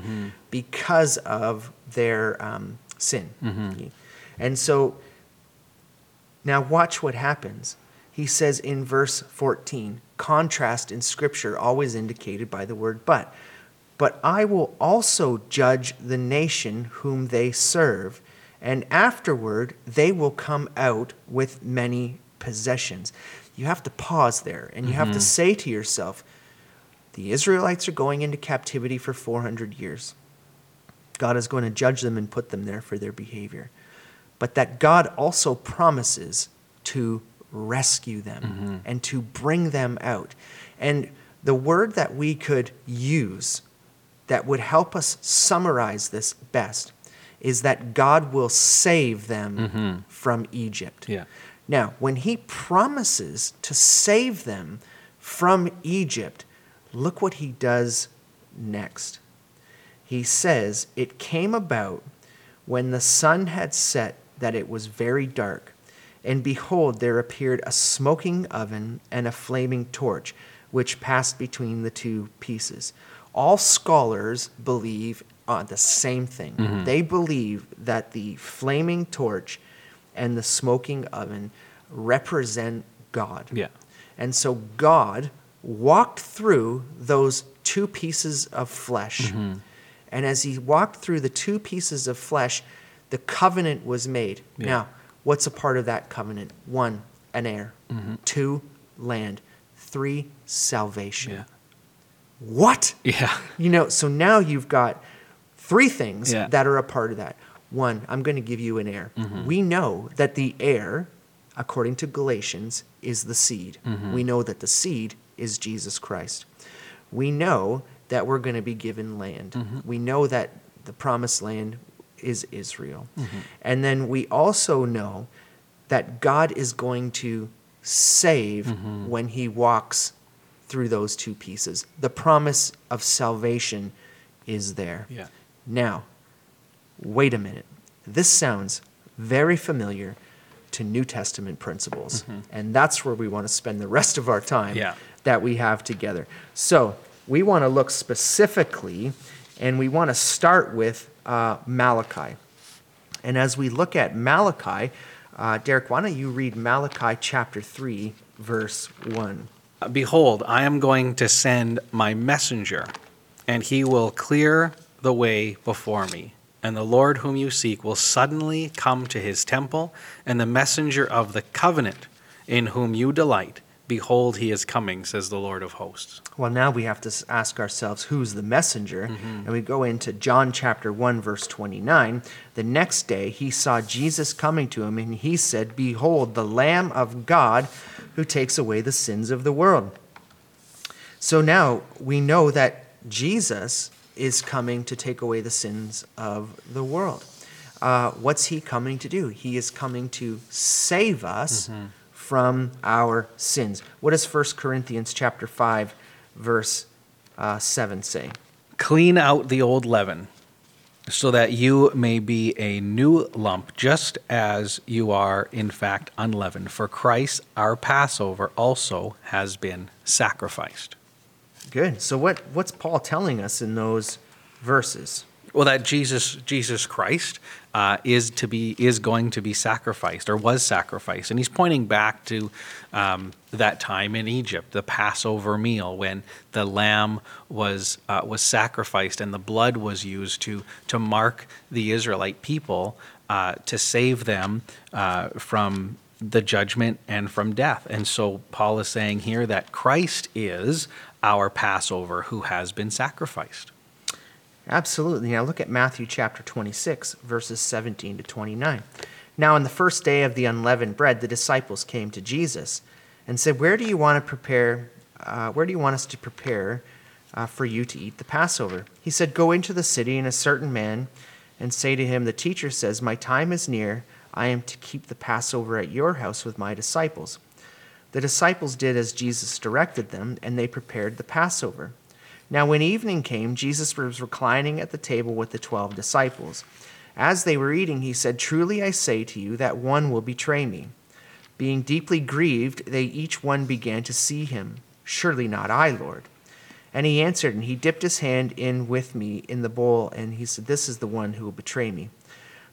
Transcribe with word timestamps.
because 0.51 1.17
of 1.19 1.73
their 1.93 2.41
um, 2.45 2.79
sin. 2.99 3.31
And 4.39 4.59
so 4.59 4.97
now 6.45 6.61
watch 6.61 7.03
what 7.03 7.15
happens. 7.15 7.77
He 8.13 8.27
says 8.27 8.59
in 8.61 8.85
verse 8.85 9.21
14, 9.21 10.01
contrast 10.17 10.93
in 10.93 11.01
Scripture 11.01 11.59
always 11.59 11.95
indicated 11.95 12.51
by 12.51 12.65
the 12.65 12.75
word 12.75 13.05
but. 13.05 13.35
But 13.99 14.19
I 14.25 14.45
will 14.45 14.75
also 14.81 15.43
judge 15.49 15.95
the 15.99 16.19
nation 16.19 16.85
whom 16.85 17.29
they 17.29 17.53
serve, 17.53 18.21
and 18.61 18.87
afterward 18.91 19.75
they 19.87 20.11
will 20.11 20.31
come 20.31 20.69
out 20.77 21.13
with 21.29 21.63
many 21.63 22.19
possessions. 22.39 23.13
You 23.57 23.67
have 23.67 23.83
to 23.83 23.91
pause 23.91 24.41
there 24.41 24.71
and 24.75 24.87
you 24.87 24.95
have 24.95 25.09
to 25.09 25.13
mm-hmm. 25.13 25.21
say 25.21 25.55
to 25.55 25.71
yourself, 25.71 26.25
the 27.13 27.33
Israelites 27.33 27.89
are 27.89 27.93
going 27.93 28.23
into 28.23 28.37
captivity 28.37 28.97
for 28.97 29.13
400 29.13 29.75
years. 29.75 30.15
God 31.19 31.37
is 31.37 31.47
going 31.47 31.65
to 31.65 31.71
judge 31.71 32.01
them 32.01 32.17
and 32.17 32.31
put 32.31 32.49
them 32.49 32.65
there 32.65 32.81
for 32.81 32.97
their 32.97 33.13
behavior. 33.13 33.71
But 34.39 34.55
that 34.55 34.81
God 34.81 35.09
also 35.19 35.55
promises 35.55 36.49
to 36.85 37.21
rescue 37.53 38.21
them 38.21 38.43
mm-hmm. 38.43 38.77
and 38.85 39.03
to 39.05 39.21
bring 39.21 39.71
them 39.71 39.99
out. 40.01 40.35
And 40.79 41.11
the 41.43 41.55
word 41.55 41.95
that 41.95 42.15
we 42.15 42.35
could 42.35 42.71
use 42.87 43.63
that 44.27 44.47
would 44.47 44.61
help 44.61 44.95
us 44.95 45.19
summarize 45.21 46.11
this 46.11 46.33
best 46.33 46.93
is 47.41 47.63
that 47.63 47.95
God 47.95 48.33
will 48.33 48.49
save 48.49 49.27
them 49.27 49.57
mm-hmm. 49.59 49.99
from 50.09 50.47
Egypt. 50.53 51.09
Yeah. 51.09 51.25
Now, 51.67 51.95
when 51.99 52.17
he 52.17 52.37
promises 52.37 53.55
to 53.63 53.75
save 53.75 54.45
them 54.45 54.81
from 55.19 55.71
Egypt, 55.83 56.45
look 56.93 57.23
what 57.23 57.35
he 57.35 57.53
does 57.53 58.09
next. 58.57 59.21
He 60.05 60.23
says, 60.23 60.89
It 60.97 61.19
came 61.19 61.55
about 61.55 62.03
when 62.67 62.91
the 62.91 63.01
sun 63.01 63.47
had 63.47 63.73
set 63.73 64.17
that 64.39 64.55
it 64.55 64.69
was 64.69 64.87
very 64.87 65.27
dark, 65.27 65.75
and 66.25 66.43
behold, 66.43 67.01
there 67.01 67.19
appeared 67.19 67.61
a 67.65 67.73
smoking 67.73 68.47
oven 68.47 69.01
and 69.11 69.27
a 69.27 69.33
flaming 69.33 69.87
torch, 69.87 70.35
which 70.71 71.01
passed 71.01 71.39
between 71.39 71.83
the 71.83 71.91
two 71.91 72.29
pieces. 72.41 72.93
All 73.35 73.57
scholars 73.57 74.51
believe 74.63 75.23
on 75.49 75.67
the 75.67 75.77
same 75.77 76.27
thing. 76.27 76.55
Mm-hmm. 76.55 76.85
They 76.85 77.03
believe 77.03 77.67
that 77.77 78.13
the 78.13 78.37
flaming 78.37 79.07
torch 79.07 79.61
and 80.15 80.37
the 80.37 80.43
smoking 80.43 81.07
oven 81.07 81.51
represent 81.91 82.85
God. 83.13 83.47
Yeah. 83.53 83.69
And 84.19 84.35
so 84.35 84.55
God 84.77 85.31
walked 85.63 86.21
through 86.21 86.85
those 86.99 87.45
two 87.65 87.87
pieces 87.87 88.47
of 88.47 88.69
flesh. 88.69 89.33
Mm-hmm. 89.33 89.55
And 90.13 90.27
as 90.27 90.43
he 90.43 90.59
walked 90.59 90.97
through 90.97 91.21
the 91.21 91.29
two 91.29 91.59
pieces 91.59 92.07
of 92.07 92.19
flesh, 92.19 92.63
the 93.11 93.19
covenant 93.19 93.87
was 93.87 94.07
made. 94.07 94.43
Yeah. 94.57 94.67
Now, 94.67 94.89
what's 95.25 95.47
a 95.47 95.51
part 95.51 95.77
of 95.77 95.85
that 95.87 96.09
covenant? 96.09 96.53
One, 96.67 97.03
an 97.35 97.47
heir. 97.47 97.75
Two, 98.25 98.63
land. 98.99 99.41
Three, 99.77 100.29
salvation. 100.47 101.33
Yeah. 101.33 101.45
What? 102.39 102.95
Yeah. 103.05 103.37
You 103.59 103.69
know, 103.71 103.89
so 103.89 104.09
now 104.09 104.39
you've 104.39 104.69
got 104.69 105.03
three 105.57 105.89
things 105.89 106.33
Yeah. 106.33 106.49
that 106.49 106.67
are 106.67 106.77
a 106.79 106.83
part 106.83 107.11
of 107.11 107.17
that. 107.19 107.37
One, 107.71 108.03
I'm 108.09 108.23
going 108.23 108.37
to 108.37 108.43
give 108.43 108.61
you 108.61 108.79
an 108.79 108.89
heir. 108.89 109.13
Mm-hmm. 109.17 109.47
We 109.47 109.63
know 109.63 110.11
that 110.17 110.35
the 110.35 110.55
heir, 110.59 111.09
according 111.57 111.97
to 111.97 112.07
Galatians, 112.07 112.85
is 113.03 113.25
the 113.25 113.35
seed. 113.35 113.79
Mm-hmm. 113.87 114.13
We 114.13 114.25
know 114.25 114.43
that 114.43 114.61
the 114.61 114.67
seed 114.67 115.15
is 115.37 115.59
Jesus 115.59 115.99
Christ. 115.99 116.47
We 117.13 117.31
know 117.31 117.83
that 118.09 118.27
we're 118.27 118.39
going 118.39 118.57
to 118.57 118.63
be 118.63 118.75
given 118.75 119.19
land. 119.19 119.53
Mm-hmm. 119.53 119.81
We 119.85 119.99
know 119.99 120.27
that 120.27 120.51
the 120.85 120.93
promised 120.93 121.43
land 121.43 121.79
is 122.23 122.47
Israel. 122.53 123.07
Mm-hmm. 123.19 123.39
And 123.63 123.85
then 123.85 124.09
we 124.09 124.27
also 124.29 124.85
know 124.85 125.27
that 125.89 126.21
God 126.21 126.53
is 126.53 126.73
going 126.73 127.11
to 127.13 127.49
save 127.83 128.67
Mm-hmm. 128.67 129.09
when 129.09 129.29
he 129.29 129.49
walks 129.49 130.13
through 130.69 130.89
those 130.89 131.17
two 131.17 131.35
pieces. 131.35 131.87
The 131.99 132.11
promise 132.11 132.73
of 132.91 133.03
salvation 133.03 133.93
is 134.47 134.75
there. 134.75 135.07
Yeah. 135.09 135.27
Now, 135.67 136.05
wait 137.03 137.35
a 137.35 137.39
minute. 137.39 137.67
This 138.07 138.29
sounds 138.29 138.83
very 139.19 139.57
familiar 139.57 140.15
to 140.73 140.85
New 140.85 141.05
Testament 141.05 141.59
principles. 141.59 142.25
And 142.53 142.73
that's 142.75 143.05
where 143.05 143.15
we 143.15 143.27
want 143.27 143.45
to 143.49 143.53
spend 143.53 143.81
the 143.81 143.89
rest 143.89 144.17
of 144.19 144.29
our 144.29 144.41
time 144.41 144.77
Yeah. 144.77 144.95
that 145.25 145.43
we 145.43 145.57
have 145.57 145.83
together. 145.83 146.27
So, 146.55 146.97
we 147.27 147.43
want 147.43 147.63
to 147.63 147.69
look 147.69 147.91
specifically, 147.91 149.13
and 149.61 149.79
we 149.79 149.89
want 149.89 150.09
to 150.11 150.15
start 150.15 150.75
with 150.75 151.09
uh, 151.27 151.59
Malachi. 151.67 152.37
And 153.23 153.37
as 153.37 153.57
we 153.57 153.69
look 153.69 153.95
at 153.97 154.17
Malachi, 154.17 154.93
uh, 155.37 155.59
Derek, 155.59 155.91
why 155.91 156.01
don't 156.01 156.17
you 156.17 156.31
read 156.31 156.57
Malachi 156.57 157.19
chapter 157.21 157.61
3, 157.61 158.13
verse 158.39 158.87
1? 159.07 159.49
Behold, 159.93 160.43
I 160.47 160.65
am 160.65 160.81
going 160.81 161.15
to 161.17 161.29
send 161.29 161.81
my 161.93 162.13
messenger, 162.13 162.87
and 163.49 163.63
he 163.63 163.83
will 163.83 164.11
clear 164.11 164.73
the 165.01 165.13
way 165.13 165.57
before 165.65 166.07
me. 166.09 166.35
And 166.63 166.77
the 166.77 166.83
Lord 166.83 167.19
whom 167.19 167.37
you 167.37 167.51
seek 167.51 167.83
will 167.83 167.95
suddenly 167.95 168.71
come 168.77 169.07
to 169.07 169.19
his 169.19 169.45
temple, 169.45 169.95
and 170.27 170.39
the 170.39 170.47
messenger 170.47 171.07
of 171.07 171.33
the 171.33 171.43
covenant 171.43 172.07
in 172.47 172.69
whom 172.69 172.95
you 172.95 173.13
delight. 173.13 173.61
Behold, 173.91 174.37
he 174.37 174.53
is 174.53 174.65
coming, 174.65 175.05
says 175.05 175.31
the 175.31 175.41
Lord 175.41 175.65
of 175.65 175.73
hosts. 175.73 176.23
Well, 176.37 176.49
now 176.49 176.71
we 176.71 176.85
have 176.85 177.01
to 177.01 177.25
ask 177.29 177.59
ourselves 177.59 178.05
who's 178.05 178.35
the 178.35 178.43
messenger. 178.43 179.03
And 179.03 179.49
we 179.49 179.63
go 179.63 179.83
into 179.83 180.13
John 180.13 180.53
chapter 180.53 180.93
1, 180.93 181.21
verse 181.21 181.45
29. 181.49 182.23
The 182.55 182.63
next 182.63 183.09
day 183.09 183.31
he 183.31 183.51
saw 183.51 183.81
Jesus 183.81 184.33
coming 184.33 184.69
to 184.69 184.85
him, 184.85 184.97
and 184.97 185.17
he 185.17 185.37
said, 185.37 185.75
Behold, 185.75 186.37
the 186.37 186.45
Lamb 186.45 186.93
of 186.93 187.27
God 187.27 187.67
who 188.15 188.25
takes 188.25 188.59
away 188.59 188.81
the 188.81 188.93
sins 188.93 189.33
of 189.33 189.43
the 189.43 189.51
world. 189.51 189.91
So 191.19 191.41
now 191.41 191.83
we 191.99 192.21
know 192.21 192.53
that 192.53 192.85
Jesus 193.09 193.91
is 194.15 194.41
coming 194.41 194.85
to 194.85 194.95
take 194.95 195.21
away 195.21 195.41
the 195.41 195.51
sins 195.51 196.07
of 196.17 196.61
the 196.73 196.85
world. 196.85 197.25
Uh, 197.83 198.13
what's 198.13 198.45
he 198.47 198.61
coming 198.61 198.99
to 199.01 199.09
do? 199.09 199.29
He 199.29 199.57
is 199.57 199.69
coming 199.69 200.09
to 200.11 200.39
save 200.49 201.25
us 201.25 201.69
from 202.31 202.71
our 202.85 203.29
sins. 203.37 203.83
What 203.99 204.13
does 204.13 204.25
1 204.25 204.45
Corinthians 204.55 205.13
chapter 205.13 205.49
5, 205.49 205.97
verse 206.37 206.87
uh, 207.37 207.59
7 207.59 208.05
say? 208.05 208.31
Clean 208.77 209.19
out 209.19 209.49
the 209.49 209.61
old 209.61 209.85
leaven, 209.85 210.29
so 211.09 211.33
that 211.33 211.51
you 211.51 211.91
may 211.93 212.21
be 212.21 212.57
a 212.57 212.79
new 212.79 213.29
lump, 213.35 213.77
just 213.77 214.17
as 214.29 214.81
you 214.87 215.11
are, 215.11 215.49
in 215.51 215.73
fact, 215.73 216.13
unleavened. 216.17 216.71
For 216.71 216.87
Christ, 216.87 217.41
our 217.57 217.75
Passover, 217.75 218.53
also 218.55 219.17
has 219.23 219.57
been 219.57 219.91
sacrificed. 220.05 220.95
Good. 221.73 222.01
So 222.01 222.17
what 222.17 222.39
what's 222.53 222.71
Paul 222.71 223.01
telling 223.01 223.41
us 223.41 223.61
in 223.61 223.75
those 223.75 224.19
verses? 224.61 225.25
Well, 225.53 225.65
that 225.65 225.85
Jesus, 225.85 226.37
Jesus 226.47 226.87
Christ, 226.87 227.41
uh, 227.75 227.99
is 228.05 228.31
to 228.31 228.49
be 228.49 228.75
is 228.79 228.99
going 228.99 229.31
to 229.31 229.41
be 229.41 229.53
sacrificed 229.53 230.29
or 230.29 230.37
was 230.37 230.63
sacrificed, 230.63 231.31
and 231.31 231.39
he's 231.39 231.49
pointing 231.49 231.87
back 231.87 232.25
to 232.27 232.51
um, 232.93 233.33
that 233.53 233.81
time 233.81 234.15
in 234.15 234.27
Egypt, 234.29 234.73
the 234.73 234.83
Passover 234.83 235.57
meal, 235.57 235.97
when 235.97 236.23
the 236.53 236.65
lamb 236.65 237.21
was 237.49 237.99
uh, 238.09 238.23
was 238.25 238.43
sacrificed 238.43 239.21
and 239.21 239.33
the 239.33 239.39
blood 239.39 239.77
was 239.77 240.05
used 240.05 240.43
to 240.43 240.63
to 240.89 240.99
mark 240.99 241.47
the 241.71 241.93
Israelite 241.93 242.43
people 242.43 242.97
uh, 243.29 243.55
to 243.67 243.79
save 243.79 244.25
them 244.25 244.63
uh, 244.93 245.29
from 245.31 245.97
the 246.21 246.43
judgment 246.43 246.99
and 247.09 247.31
from 247.31 247.55
death. 247.55 247.87
And 247.89 248.07
so 248.07 248.43
Paul 248.51 248.79
is 248.79 248.89
saying 248.89 249.21
here 249.21 249.47
that 249.47 249.73
Christ 249.73 250.29
is 250.35 250.87
our 251.23 251.49
Passover 251.49 252.23
who 252.23 252.43
has 252.43 252.73
been 252.73 252.91
sacrificed. 252.91 253.73
Absolutely. 254.71 255.33
Now 255.33 255.43
look 255.43 255.61
at 255.61 255.69
Matthew 255.69 256.07
chapter 256.07 256.45
26, 256.45 257.15
verses 257.15 257.61
17 257.61 258.19
to 258.19 258.23
29. 258.23 258.85
Now, 259.37 259.57
on 259.57 259.65
the 259.65 259.69
first 259.69 260.05
day 260.05 260.23
of 260.23 260.37
the 260.37 260.45
unleavened 260.45 260.97
bread, 260.97 261.21
the 261.21 261.29
disciples 261.29 261.83
came 261.83 262.11
to 262.13 262.21
Jesus 262.21 262.83
and 263.27 263.41
said, 263.41 263.59
Where 263.59 263.77
do 263.77 263.85
you 263.85 263.97
want 263.97 264.23
to 264.23 264.29
prepare? 264.29 264.91
Uh, 265.19 265.51
where 265.51 265.67
do 265.67 265.73
you 265.73 265.79
want 265.79 265.95
us 265.95 266.07
to 266.07 266.17
prepare 266.17 266.85
uh, 267.35 267.47
for 267.47 267.65
you 267.65 267.85
to 267.85 267.99
eat 267.99 268.19
the 268.19 268.25
Passover? 268.25 268.85
He 269.01 269.11
said, 269.11 269.35
Go 269.35 269.51
into 269.51 269.73
the 269.73 269.83
city, 269.83 270.19
and 270.19 270.27
a 270.27 270.33
certain 270.33 270.73
man, 270.73 271.09
and 271.59 271.75
say 271.75 271.97
to 271.97 272.07
him, 272.07 272.25
The 272.25 272.33
teacher 272.33 272.71
says, 272.71 273.03
My 273.03 273.17
time 273.17 273.53
is 273.53 273.69
near. 273.69 274.05
I 274.33 274.47
am 274.47 274.63
to 274.63 274.79
keep 274.79 275.07
the 275.07 275.17
Passover 275.17 275.79
at 275.79 275.91
your 275.91 276.15
house 276.15 276.45
with 276.45 276.59
my 276.59 276.75
disciples. 276.75 277.41
The 278.13 278.21
disciples 278.21 278.77
did 278.77 278.97
as 278.97 279.13
Jesus 279.13 279.59
directed 279.59 280.11
them, 280.11 280.39
and 280.43 280.57
they 280.57 280.69
prepared 280.69 281.17
the 281.17 281.25
Passover. 281.25 281.93
Now, 282.51 282.67
when 282.67 282.83
evening 282.83 283.23
came, 283.23 283.55
Jesus 283.55 283.97
was 283.97 284.21
reclining 284.21 284.81
at 284.81 284.91
the 284.91 284.99
table 284.99 285.35
with 285.35 285.51
the 285.51 285.59
twelve 285.59 285.95
disciples. 285.95 286.65
As 287.17 287.45
they 287.45 287.57
were 287.57 287.73
eating, 287.73 288.03
he 288.03 288.13
said, 288.13 288.39
Truly 288.39 288.83
I 288.83 288.91
say 288.91 289.23
to 289.25 289.39
you 289.41 289.57
that 289.57 289.77
one 289.77 290.11
will 290.11 290.21
betray 290.21 290.67
me. 290.67 290.89
Being 291.59 291.83
deeply 291.83 292.19
grieved, 292.19 292.87
they 292.87 293.05
each 293.05 293.45
one 293.45 293.67
began 293.67 294.03
to 294.05 294.13
see 294.13 294.45
him. 294.45 294.77
Surely 295.05 295.47
not 295.47 295.71
I, 295.71 295.91
Lord. 295.91 296.25
And 296.93 297.07
he 297.07 297.23
answered, 297.23 297.55
and 297.55 297.65
he 297.65 297.77
dipped 297.77 298.03
his 298.03 298.19
hand 298.19 298.53
in 298.57 298.89
with 298.89 299.15
me 299.15 299.45
in 299.47 299.63
the 299.63 299.69
bowl, 299.69 300.11
and 300.17 300.35
he 300.35 300.45
said, 300.45 300.67
This 300.67 300.89
is 300.89 300.99
the 300.99 301.07
one 301.07 301.35
who 301.35 301.45
will 301.45 301.53
betray 301.53 301.93
me. 301.93 302.11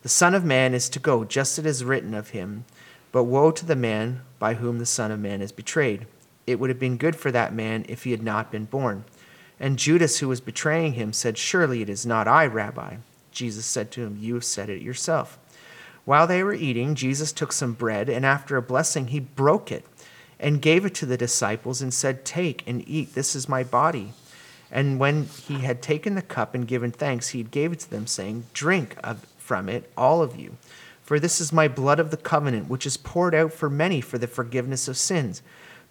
The 0.02 0.10
Son 0.10 0.34
of 0.34 0.44
Man 0.44 0.74
is 0.74 0.90
to 0.90 1.00
go, 1.00 1.24
just 1.24 1.60
as 1.60 1.66
it 1.66 1.70
is 1.70 1.84
written 1.84 2.14
of 2.16 2.30
him. 2.30 2.66
But 3.12 3.26
woe 3.26 3.52
to 3.52 3.66
the 3.66 3.76
man 3.76 4.22
by 4.40 4.56
whom 4.56 4.80
the 4.80 4.86
Son 4.86 5.12
of 5.12 5.20
Man 5.20 5.42
is 5.42 5.52
betrayed. 5.52 6.08
It 6.48 6.60
would 6.60 6.70
have 6.70 6.80
been 6.80 6.98
good 6.98 7.16
for 7.16 7.32
that 7.32 7.54
man 7.54 7.86
if 7.90 8.06
he 8.06 8.12
had 8.12 8.24
not 8.24 8.52
been 8.52 8.66
born. 8.66 9.04
And 9.60 9.80
Judas, 9.80 10.20
who 10.20 10.28
was 10.28 10.42
betraying 10.42 10.94
him, 10.94 11.14
said, 11.14 11.38
Surely 11.38 11.82
it 11.82 11.90
is 11.90 12.06
not 12.06 12.28
I, 12.28 12.46
Rabbi. 12.46 12.98
Jesus 13.32 13.66
said 13.66 13.92
to 13.92 14.04
him, 14.04 14.18
You 14.20 14.36
have 14.36 14.46
said 14.46 14.70
it 14.70 14.82
yourself. 14.82 15.40
While 16.06 16.28
they 16.28 16.44
were 16.44 16.54
eating, 16.54 16.96
Jesus 16.96 17.32
took 17.32 17.52
some 17.52 17.74
bread, 17.74 18.08
and 18.08 18.26
after 18.26 18.56
a 18.56 18.62
blessing, 18.62 19.08
he 19.08 19.20
broke 19.20 19.72
it 19.72 19.86
and 20.40 20.62
gave 20.62 20.86
it 20.86 20.96
to 20.96 21.06
the 21.06 21.18
disciples 21.18 21.82
and 21.82 21.94
said, 21.94 22.24
Take 22.24 22.64
and 22.68 22.88
eat, 22.88 23.14
this 23.14 23.36
is 23.36 23.50
my 23.50 23.64
body. 23.64 24.14
And 24.72 25.00
when 25.00 25.26
he 25.26 25.60
had 25.60 25.82
taken 25.82 26.16
the 26.16 26.22
cup 26.22 26.54
and 26.54 26.68
given 26.68 26.92
thanks, 26.92 27.30
he 27.30 27.44
gave 27.44 27.72
it 27.72 27.80
to 27.80 27.90
them, 27.90 28.08
saying, 28.08 28.46
Drink 28.54 28.96
of, 29.04 29.26
from 29.38 29.70
it, 29.70 29.92
all 29.98 30.22
of 30.22 30.40
you. 30.40 30.58
For 31.04 31.20
this 31.20 31.40
is 31.40 31.54
my 31.54 31.68
blood 31.68 32.00
of 32.00 32.12
the 32.12 32.18
covenant, 32.18 32.70
which 32.70 32.86
is 32.86 32.98
poured 32.98 33.34
out 33.34 33.54
for 33.54 33.70
many 33.70 34.02
for 34.02 34.18
the 34.18 34.28
forgiveness 34.28 34.88
of 34.88 34.98
sins. 34.98 35.42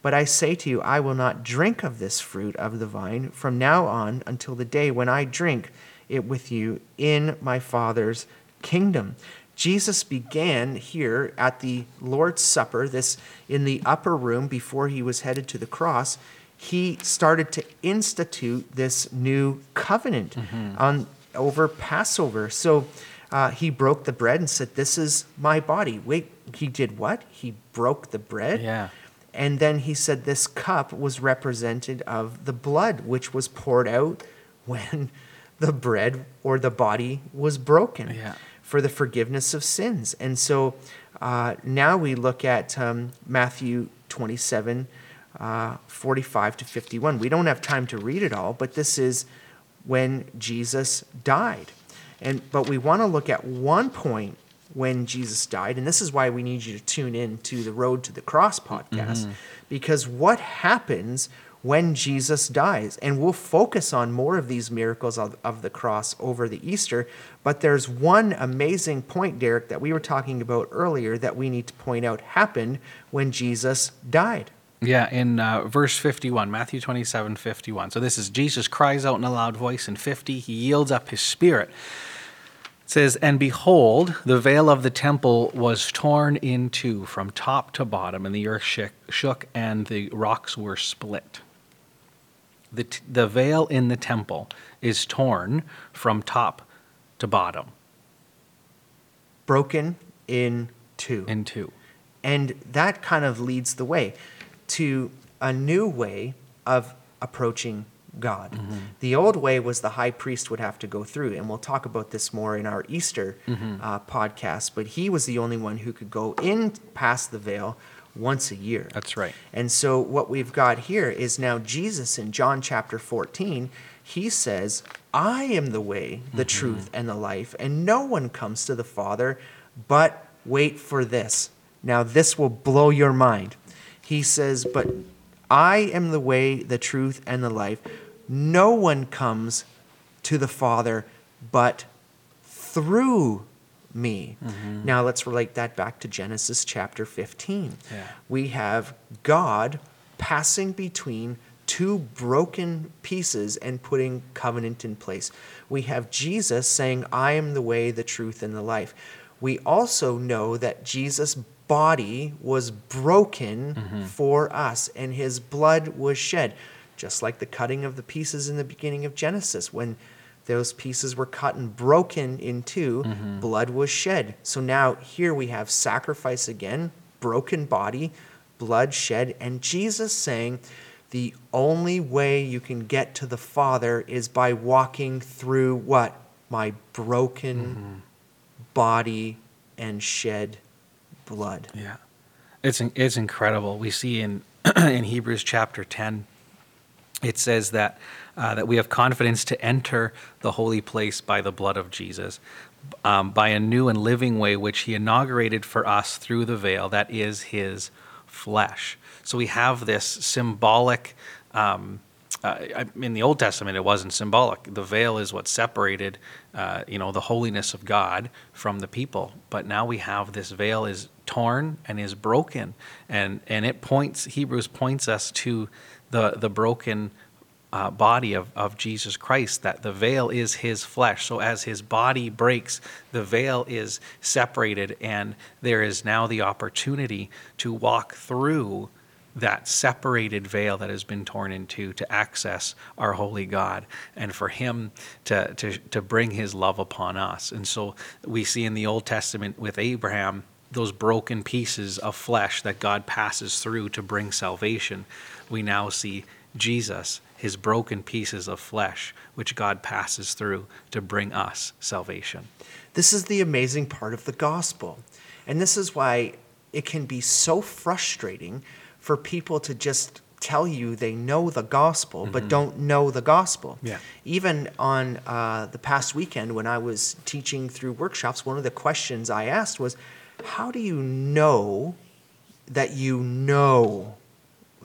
But 0.02 0.14
I 0.14 0.24
say 0.24 0.54
to 0.54 0.70
you, 0.70 0.80
I 0.82 1.00
will 1.00 1.14
not 1.14 1.42
drink 1.42 1.82
of 1.82 1.98
this 1.98 2.20
fruit 2.20 2.54
of 2.56 2.78
the 2.78 2.86
vine 2.86 3.30
from 3.30 3.58
now 3.58 3.86
on 3.86 4.22
until 4.26 4.54
the 4.54 4.64
day 4.64 4.90
when 4.90 5.08
I 5.08 5.24
drink 5.24 5.70
it 6.08 6.24
with 6.24 6.52
you 6.52 6.80
in 6.96 7.36
my 7.40 7.58
Father's 7.58 8.26
kingdom. 8.62 9.16
Jesus 9.56 10.04
began 10.04 10.76
here 10.76 11.32
at 11.38 11.60
the 11.60 11.86
Lord's 12.00 12.42
Supper, 12.42 12.86
this 12.88 13.16
in 13.48 13.64
the 13.64 13.82
upper 13.86 14.14
room 14.14 14.48
before 14.48 14.88
he 14.88 15.02
was 15.02 15.20
headed 15.20 15.48
to 15.48 15.58
the 15.58 15.66
cross. 15.66 16.18
He 16.56 16.98
started 17.02 17.52
to 17.52 17.64
institute 17.82 18.70
this 18.74 19.10
new 19.12 19.62
covenant 19.74 20.36
mm-hmm. 20.36 20.76
on 20.78 21.06
over 21.34 21.68
Passover. 21.68 22.50
So 22.50 22.86
uh, 23.30 23.50
he 23.50 23.70
broke 23.70 24.04
the 24.04 24.12
bread 24.12 24.40
and 24.40 24.48
said, 24.48 24.74
"This 24.74 24.98
is 24.98 25.24
my 25.38 25.58
body." 25.58 25.98
Wait, 25.98 26.30
he 26.54 26.66
did 26.66 26.98
what? 26.98 27.22
He 27.30 27.54
broke 27.72 28.10
the 28.10 28.18
bread. 28.18 28.62
Yeah. 28.62 28.90
And 29.36 29.58
then 29.58 29.80
he 29.80 29.92
said 29.92 30.24
this 30.24 30.46
cup 30.46 30.92
was 30.92 31.20
represented 31.20 32.02
of 32.02 32.46
the 32.46 32.54
blood 32.54 33.00
which 33.00 33.34
was 33.34 33.48
poured 33.48 33.86
out 33.86 34.24
when 34.64 35.10
the 35.58 35.72
bread 35.72 36.24
or 36.42 36.58
the 36.58 36.70
body 36.70 37.20
was 37.32 37.58
broken 37.58 38.14
yeah. 38.14 38.34
for 38.62 38.80
the 38.80 38.88
forgiveness 38.88 39.54
of 39.54 39.62
sins. 39.62 40.14
And 40.14 40.38
so 40.38 40.74
uh, 41.20 41.56
now 41.62 41.96
we 41.96 42.14
look 42.14 42.44
at 42.44 42.78
um, 42.78 43.12
Matthew 43.26 43.88
27, 44.08 44.88
uh, 45.38 45.76
45 45.86 46.56
to 46.58 46.64
51. 46.64 47.18
We 47.18 47.28
don't 47.28 47.46
have 47.46 47.60
time 47.60 47.86
to 47.88 47.98
read 47.98 48.22
it 48.22 48.32
all, 48.32 48.54
but 48.54 48.74
this 48.74 48.98
is 48.98 49.26
when 49.84 50.30
Jesus 50.38 51.04
died. 51.24 51.72
And, 52.20 52.50
but 52.50 52.68
we 52.68 52.78
want 52.78 53.02
to 53.02 53.06
look 53.06 53.28
at 53.28 53.44
one 53.44 53.90
point 53.90 54.38
when 54.76 55.06
Jesus 55.06 55.46
died. 55.46 55.78
And 55.78 55.86
this 55.86 56.02
is 56.02 56.12
why 56.12 56.28
we 56.28 56.42
need 56.42 56.66
you 56.66 56.78
to 56.78 56.84
tune 56.84 57.14
in 57.14 57.38
to 57.38 57.62
the 57.62 57.72
Road 57.72 58.02
to 58.04 58.12
the 58.12 58.20
Cross 58.20 58.60
podcast, 58.60 59.24
mm-hmm. 59.24 59.32
because 59.70 60.06
what 60.06 60.38
happens 60.38 61.30
when 61.62 61.94
Jesus 61.94 62.46
dies? 62.46 62.98
And 62.98 63.18
we'll 63.18 63.32
focus 63.32 63.94
on 63.94 64.12
more 64.12 64.36
of 64.36 64.48
these 64.48 64.70
miracles 64.70 65.16
of, 65.16 65.34
of 65.42 65.62
the 65.62 65.70
cross 65.70 66.14
over 66.20 66.46
the 66.46 66.60
Easter. 66.68 67.08
But 67.42 67.62
there's 67.62 67.88
one 67.88 68.34
amazing 68.34 69.00
point, 69.02 69.38
Derek, 69.38 69.68
that 69.68 69.80
we 69.80 69.94
were 69.94 70.00
talking 70.00 70.42
about 70.42 70.68
earlier 70.70 71.16
that 71.16 71.36
we 71.36 71.48
need 71.48 71.66
to 71.68 71.72
point 71.72 72.04
out 72.04 72.20
happened 72.20 72.78
when 73.10 73.32
Jesus 73.32 73.92
died. 74.08 74.50
Yeah, 74.82 75.08
in 75.10 75.40
uh, 75.40 75.64
verse 75.64 75.96
51, 75.96 76.50
Matthew 76.50 76.80
27 76.80 77.36
51. 77.36 77.92
So 77.92 77.98
this 77.98 78.18
is 78.18 78.28
Jesus 78.28 78.68
cries 78.68 79.06
out 79.06 79.16
in 79.16 79.24
a 79.24 79.32
loud 79.32 79.56
voice 79.56 79.88
in 79.88 79.96
50. 79.96 80.38
He 80.38 80.52
yields 80.52 80.92
up 80.92 81.08
his 81.08 81.22
spirit. 81.22 81.70
It 82.86 82.90
says, 82.90 83.16
And 83.16 83.36
behold, 83.40 84.14
the 84.24 84.38
veil 84.38 84.70
of 84.70 84.84
the 84.84 84.90
temple 84.90 85.50
was 85.52 85.90
torn 85.90 86.36
in 86.36 86.70
two 86.70 87.04
from 87.04 87.30
top 87.30 87.72
to 87.72 87.84
bottom, 87.84 88.24
and 88.24 88.32
the 88.32 88.46
earth 88.46 88.62
shook, 89.10 89.46
and 89.52 89.88
the 89.88 90.08
rocks 90.10 90.56
were 90.56 90.76
split. 90.76 91.40
The, 92.72 92.84
t- 92.84 93.00
the 93.10 93.26
veil 93.26 93.66
in 93.66 93.88
the 93.88 93.96
temple 93.96 94.48
is 94.80 95.04
torn 95.04 95.64
from 95.92 96.22
top 96.22 96.62
to 97.18 97.26
bottom. 97.26 97.72
Broken 99.46 99.96
in 100.28 100.68
two. 100.96 101.24
In 101.26 101.44
two. 101.44 101.72
And 102.22 102.54
that 102.70 103.02
kind 103.02 103.24
of 103.24 103.40
leads 103.40 103.74
the 103.74 103.84
way 103.84 104.14
to 104.68 105.10
a 105.40 105.52
new 105.52 105.88
way 105.88 106.34
of 106.64 106.94
approaching 107.20 107.86
God. 108.18 108.52
Mm-hmm. 108.52 108.78
The 109.00 109.14
old 109.14 109.36
way 109.36 109.60
was 109.60 109.80
the 109.80 109.90
high 109.90 110.10
priest 110.10 110.50
would 110.50 110.60
have 110.60 110.78
to 110.80 110.86
go 110.86 111.04
through, 111.04 111.34
and 111.34 111.48
we'll 111.48 111.58
talk 111.58 111.86
about 111.86 112.10
this 112.10 112.32
more 112.32 112.56
in 112.56 112.66
our 112.66 112.84
Easter 112.88 113.36
mm-hmm. 113.46 113.76
uh, 113.80 114.00
podcast, 114.00 114.72
but 114.74 114.86
he 114.86 115.08
was 115.08 115.26
the 115.26 115.38
only 115.38 115.56
one 115.56 115.78
who 115.78 115.92
could 115.92 116.10
go 116.10 116.34
in 116.42 116.70
past 116.94 117.30
the 117.30 117.38
veil 117.38 117.76
once 118.14 118.50
a 118.50 118.56
year. 118.56 118.88
That's 118.94 119.16
right. 119.16 119.34
And 119.52 119.70
so 119.70 120.00
what 120.00 120.30
we've 120.30 120.52
got 120.52 120.78
here 120.80 121.10
is 121.10 121.38
now 121.38 121.58
Jesus 121.58 122.18
in 122.18 122.32
John 122.32 122.62
chapter 122.62 122.98
14, 122.98 123.70
he 124.02 124.30
says, 124.30 124.82
I 125.12 125.44
am 125.44 125.66
the 125.66 125.80
way, 125.80 126.22
the 126.32 126.44
mm-hmm. 126.44 126.58
truth, 126.58 126.90
and 126.92 127.08
the 127.08 127.14
life, 127.14 127.54
and 127.58 127.84
no 127.84 128.04
one 128.04 128.28
comes 128.30 128.64
to 128.66 128.74
the 128.74 128.84
Father 128.84 129.38
but 129.88 130.26
wait 130.44 130.78
for 130.78 131.04
this. 131.04 131.50
Now, 131.82 132.02
this 132.02 132.38
will 132.38 132.48
blow 132.48 132.90
your 132.90 133.12
mind. 133.12 133.56
He 134.02 134.22
says, 134.22 134.64
But 134.64 134.88
I 135.50 135.78
am 135.78 136.10
the 136.10 136.20
way, 136.20 136.62
the 136.62 136.78
truth, 136.78 137.20
and 137.26 137.42
the 137.42 137.50
life. 137.50 137.80
No 138.28 138.70
one 138.70 139.06
comes 139.06 139.64
to 140.24 140.38
the 140.38 140.48
Father 140.48 141.06
but 141.52 141.84
through 142.42 143.46
me. 143.94 144.36
Mm-hmm. 144.44 144.84
Now 144.84 145.02
let's 145.02 145.26
relate 145.26 145.54
that 145.54 145.76
back 145.76 146.00
to 146.00 146.08
Genesis 146.08 146.64
chapter 146.64 147.04
15. 147.04 147.78
Yeah. 147.90 148.06
We 148.28 148.48
have 148.48 148.94
God 149.22 149.80
passing 150.18 150.72
between 150.72 151.38
two 151.66 151.98
broken 151.98 152.92
pieces 153.02 153.56
and 153.56 153.82
putting 153.82 154.22
covenant 154.34 154.84
in 154.84 154.96
place. 154.96 155.32
We 155.68 155.82
have 155.82 156.10
Jesus 156.10 156.68
saying, 156.68 157.04
I 157.12 157.32
am 157.32 157.54
the 157.54 157.62
way, 157.62 157.90
the 157.90 158.04
truth, 158.04 158.42
and 158.42 158.54
the 158.54 158.62
life. 158.62 158.94
We 159.40 159.58
also 159.60 160.18
know 160.18 160.56
that 160.56 160.84
Jesus' 160.84 161.34
body 161.34 162.34
was 162.40 162.70
broken 162.70 163.74
mm-hmm. 163.74 164.02
for 164.04 164.54
us 164.54 164.88
and 164.94 165.14
his 165.14 165.40
blood 165.40 165.88
was 165.88 166.16
shed 166.16 166.54
just 166.96 167.22
like 167.22 167.38
the 167.38 167.46
cutting 167.46 167.84
of 167.84 167.96
the 167.96 168.02
pieces 168.02 168.48
in 168.48 168.56
the 168.56 168.64
beginning 168.64 169.04
of 169.04 169.14
Genesis 169.14 169.72
when 169.72 169.96
those 170.46 170.72
pieces 170.72 171.16
were 171.16 171.26
cut 171.26 171.56
and 171.56 171.76
broken 171.76 172.38
in 172.38 172.62
2 172.62 173.02
mm-hmm. 173.02 173.40
blood 173.40 173.70
was 173.70 173.90
shed. 173.90 174.34
So 174.42 174.60
now 174.60 174.94
here 174.94 175.34
we 175.34 175.48
have 175.48 175.68
sacrifice 175.70 176.48
again, 176.48 176.92
broken 177.20 177.64
body, 177.64 178.12
blood 178.58 178.94
shed, 178.94 179.34
and 179.40 179.60
Jesus 179.60 180.12
saying, 180.12 180.60
the 181.10 181.34
only 181.52 182.00
way 182.00 182.42
you 182.42 182.60
can 182.60 182.86
get 182.86 183.14
to 183.16 183.26
the 183.26 183.36
Father 183.36 184.04
is 184.06 184.28
by 184.28 184.52
walking 184.52 185.20
through 185.20 185.76
what? 185.76 186.14
My 186.50 186.74
broken 186.92 187.64
mm-hmm. 187.64 187.94
body 188.74 189.36
and 189.78 190.02
shed 190.02 190.58
blood. 191.24 191.68
Yeah, 191.74 191.96
it's 192.62 192.80
it's 192.80 193.16
incredible. 193.16 193.78
We 193.78 193.90
see 193.90 194.20
in 194.20 194.42
in 194.76 195.04
Hebrews 195.04 195.42
chapter 195.42 195.84
ten, 195.84 196.26
it 197.22 197.38
says 197.38 197.70
that 197.70 197.98
uh, 198.36 198.54
that 198.54 198.68
we 198.68 198.76
have 198.76 198.88
confidence 198.88 199.44
to 199.46 199.60
enter 199.62 200.12
the 200.40 200.52
holy 200.52 200.80
place 200.80 201.20
by 201.20 201.40
the 201.40 201.52
blood 201.52 201.76
of 201.76 201.90
Jesus, 201.90 202.38
um, 203.04 203.30
by 203.30 203.48
a 203.48 203.58
new 203.58 203.88
and 203.88 203.98
living 203.98 204.38
way 204.38 204.56
which 204.56 204.80
He 204.80 204.94
inaugurated 204.94 205.64
for 205.64 205.86
us 205.86 206.18
through 206.18 206.44
the 206.44 206.56
veil 206.56 206.88
that 206.90 207.10
is 207.10 207.42
His 207.42 207.90
flesh. 208.26 208.98
So 209.22 209.38
we 209.38 209.46
have 209.46 209.86
this 209.86 210.04
symbolic. 210.04 211.16
Um, 211.52 212.00
uh, 212.44 212.84
in 213.00 213.14
the 213.14 213.22
Old 213.22 213.38
Testament, 213.38 213.76
it 213.76 213.84
wasn't 213.84 214.12
symbolic. 214.12 214.62
The 214.74 214.82
veil 214.82 215.18
is 215.18 215.32
what 215.32 215.48
separated, 215.48 216.18
uh, 216.54 216.84
you 216.86 216.98
know, 216.98 217.10
the 217.10 217.22
holiness 217.22 217.72
of 217.72 217.84
God 217.84 218.30
from 218.52 218.80
the 218.80 218.86
people. 218.86 219.32
But 219.48 219.66
now 219.66 219.86
we 219.86 219.98
have 219.98 220.32
this 220.32 220.50
veil 220.50 220.84
is 220.84 221.08
torn 221.24 221.78
and 221.86 221.98
is 221.98 222.14
broken, 222.14 222.74
and 223.08 223.40
and 223.46 223.64
it 223.64 223.80
points. 223.80 224.26
Hebrews 224.26 224.68
points 224.68 225.08
us 225.08 225.30
to 225.32 225.68
the 226.16 226.30
the 226.38 226.48
broken 226.48 227.10
uh, 227.72 227.90
body 227.90 228.32
of, 228.32 228.48
of 228.56 228.78
Jesus 228.78 229.18
Christ, 229.18 229.62
that 229.62 229.82
the 229.82 229.92
veil 229.92 230.30
is 230.30 230.54
his 230.54 230.82
flesh. 230.82 231.26
So 231.26 231.40
as 231.40 231.64
his 231.64 231.82
body 231.82 232.30
breaks, 232.30 232.80
the 233.12 233.22
veil 233.22 233.66
is 233.68 234.00
separated, 234.20 234.96
and 235.00 235.34
there 235.60 235.82
is 235.82 236.04
now 236.04 236.26
the 236.26 236.40
opportunity 236.40 237.28
to 237.58 237.72
walk 237.72 238.14
through 238.14 238.88
that 239.34 239.68
separated 239.68 240.46
veil 240.46 240.78
that 240.78 240.88
has 240.88 241.04
been 241.04 241.26
torn 241.26 241.52
in 241.52 241.66
two 241.66 241.92
to 241.92 242.10
access 242.10 242.74
our 242.96 243.12
holy 243.12 243.44
God 243.44 243.84
and 244.14 244.34
for 244.34 244.48
him 244.48 244.92
to, 245.24 245.52
to, 245.54 245.76
to 245.76 246.00
bring 246.00 246.30
his 246.30 246.54
love 246.54 246.78
upon 246.78 247.18
us. 247.18 247.52
And 247.52 247.68
so 247.68 247.94
we 248.24 248.44
see 248.44 248.64
in 248.64 248.72
the 248.72 248.86
Old 248.86 249.04
Testament 249.04 249.58
with 249.58 249.78
Abraham 249.78 250.44
those 250.72 250.92
broken 250.92 251.42
pieces 251.42 251.98
of 251.98 252.16
flesh 252.16 252.62
that 252.62 252.80
God 252.80 253.06
passes 253.06 253.60
through 253.60 253.90
to 253.90 254.02
bring 254.02 254.32
salvation. 254.32 255.04
We 255.48 255.62
now 255.62 255.88
see 255.88 256.24
Jesus, 256.56 257.20
his 257.36 257.56
broken 257.56 258.02
pieces 258.02 258.48
of 258.48 258.60
flesh, 258.60 259.14
which 259.34 259.54
God 259.54 259.82
passes 259.82 260.34
through 260.34 260.66
to 260.90 261.00
bring 261.00 261.32
us 261.32 261.72
salvation. 261.80 262.48
This 262.94 263.12
is 263.12 263.24
the 263.26 263.40
amazing 263.40 263.86
part 263.86 264.14
of 264.14 264.24
the 264.24 264.32
gospel. 264.32 264.98
And 265.46 265.60
this 265.60 265.76
is 265.76 265.94
why 265.94 266.32
it 266.72 266.84
can 266.84 267.06
be 267.06 267.20
so 267.20 267.60
frustrating 267.60 268.62
for 268.98 269.16
people 269.16 269.60
to 269.60 269.74
just 269.74 270.20
tell 270.40 270.66
you 270.66 270.94
they 270.94 271.14
know 271.14 271.48
the 271.50 271.62
gospel 271.62 272.26
but 272.26 272.48
don't 272.48 272.78
know 272.78 273.10
the 273.10 273.22
gospel. 273.22 273.78
Yeah. 273.82 273.98
Even 274.24 274.68
on 274.78 275.18
uh, 275.26 275.66
the 275.66 275.78
past 275.78 276.14
weekend 276.14 276.54
when 276.54 276.66
I 276.66 276.78
was 276.78 277.16
teaching 277.24 277.68
through 277.68 277.92
workshops, 277.92 278.44
one 278.44 278.56
of 278.56 278.62
the 278.62 278.70
questions 278.70 279.30
I 279.30 279.46
asked 279.46 279.80
was, 279.80 279.96
How 280.44 280.70
do 280.70 280.78
you 280.78 280.96
know 280.96 281.94
that 282.66 282.92
you 282.92 283.20
know 283.20 284.16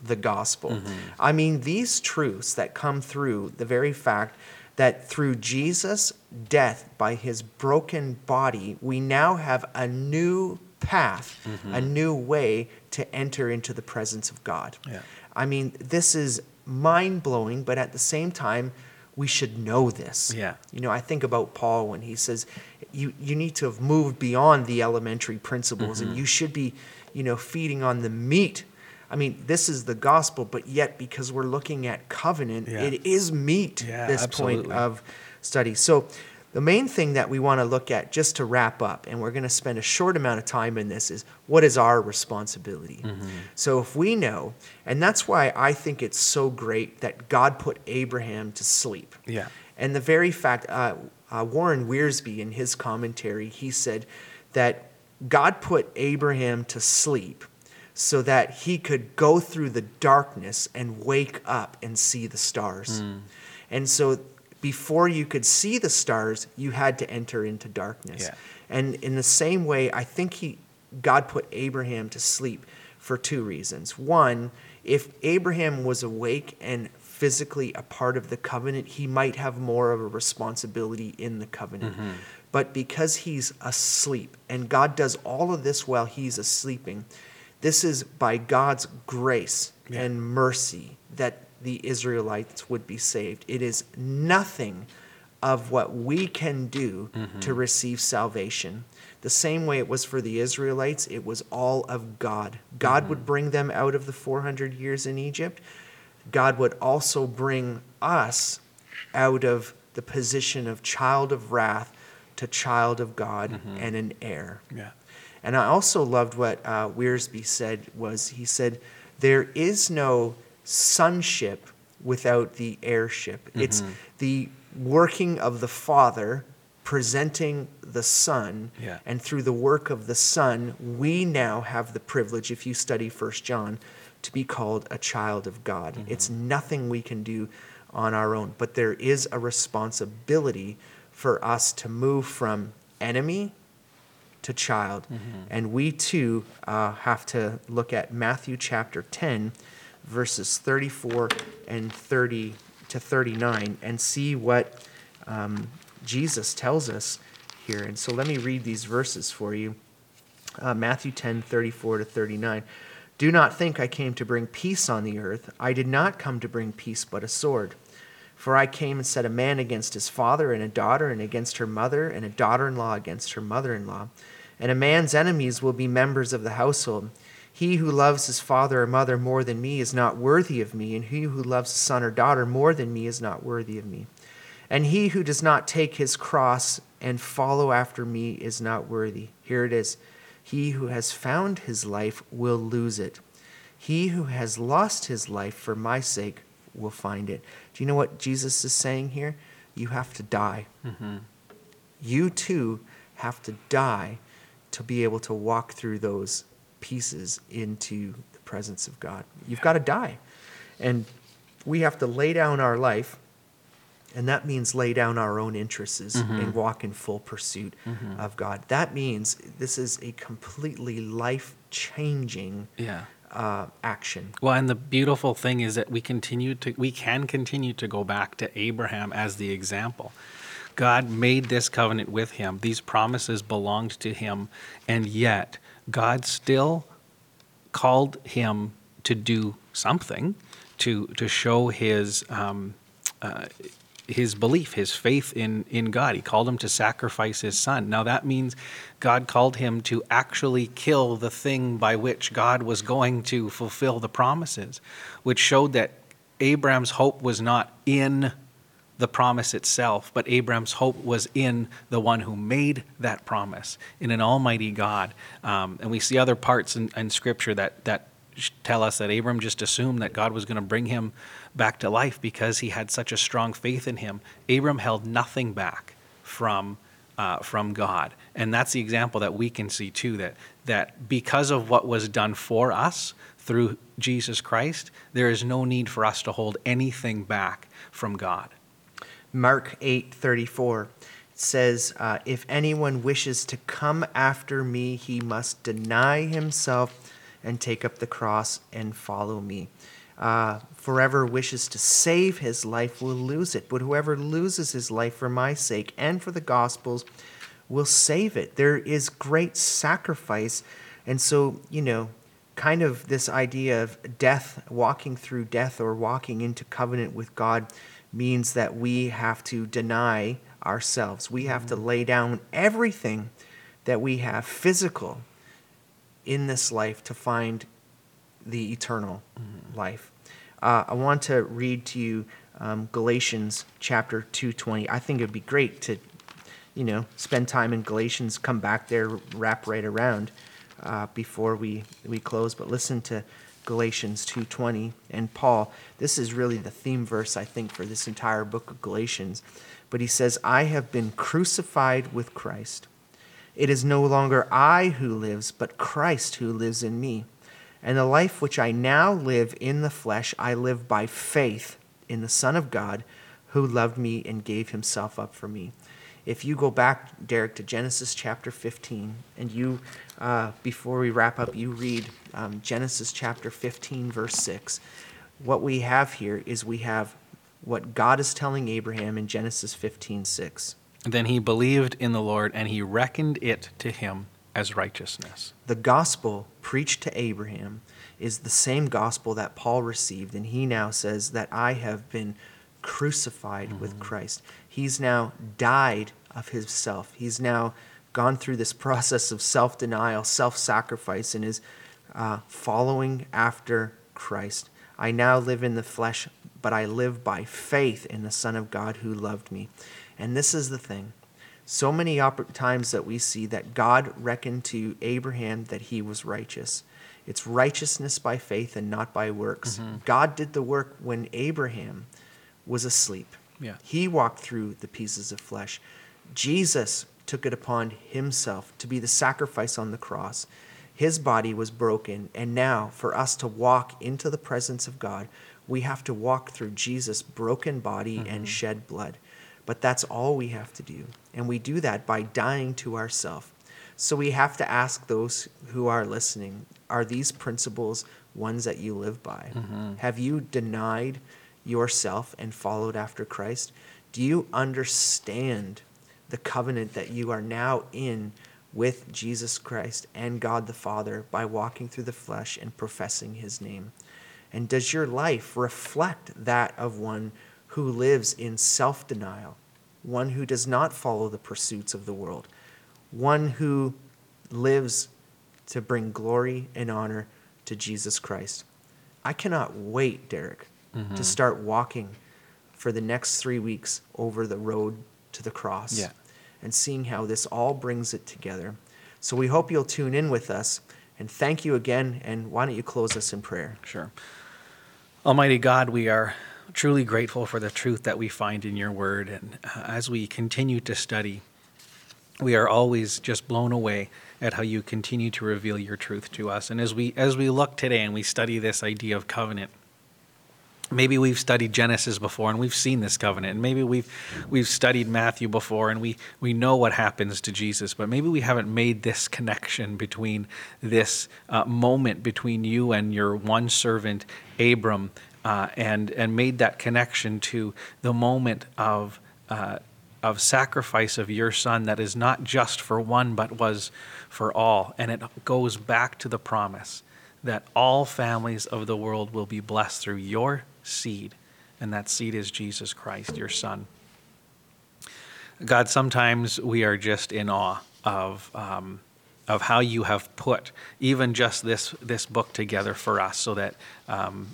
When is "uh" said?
50.69-50.95, 51.32-51.45, 116.65-116.89, 146.67-146.94, 160.60-160.73, 223.32-223.67, 243.21-243.46, 277.17-277.37, 291.97-292.19, 300.17-300.60, 330.62-330.83, 340.83-341.07, 370.19-370.52, 402.13-402.39, 499.63-499.84, 521.50-521.65, 525.44-525.69, 529.50-529.79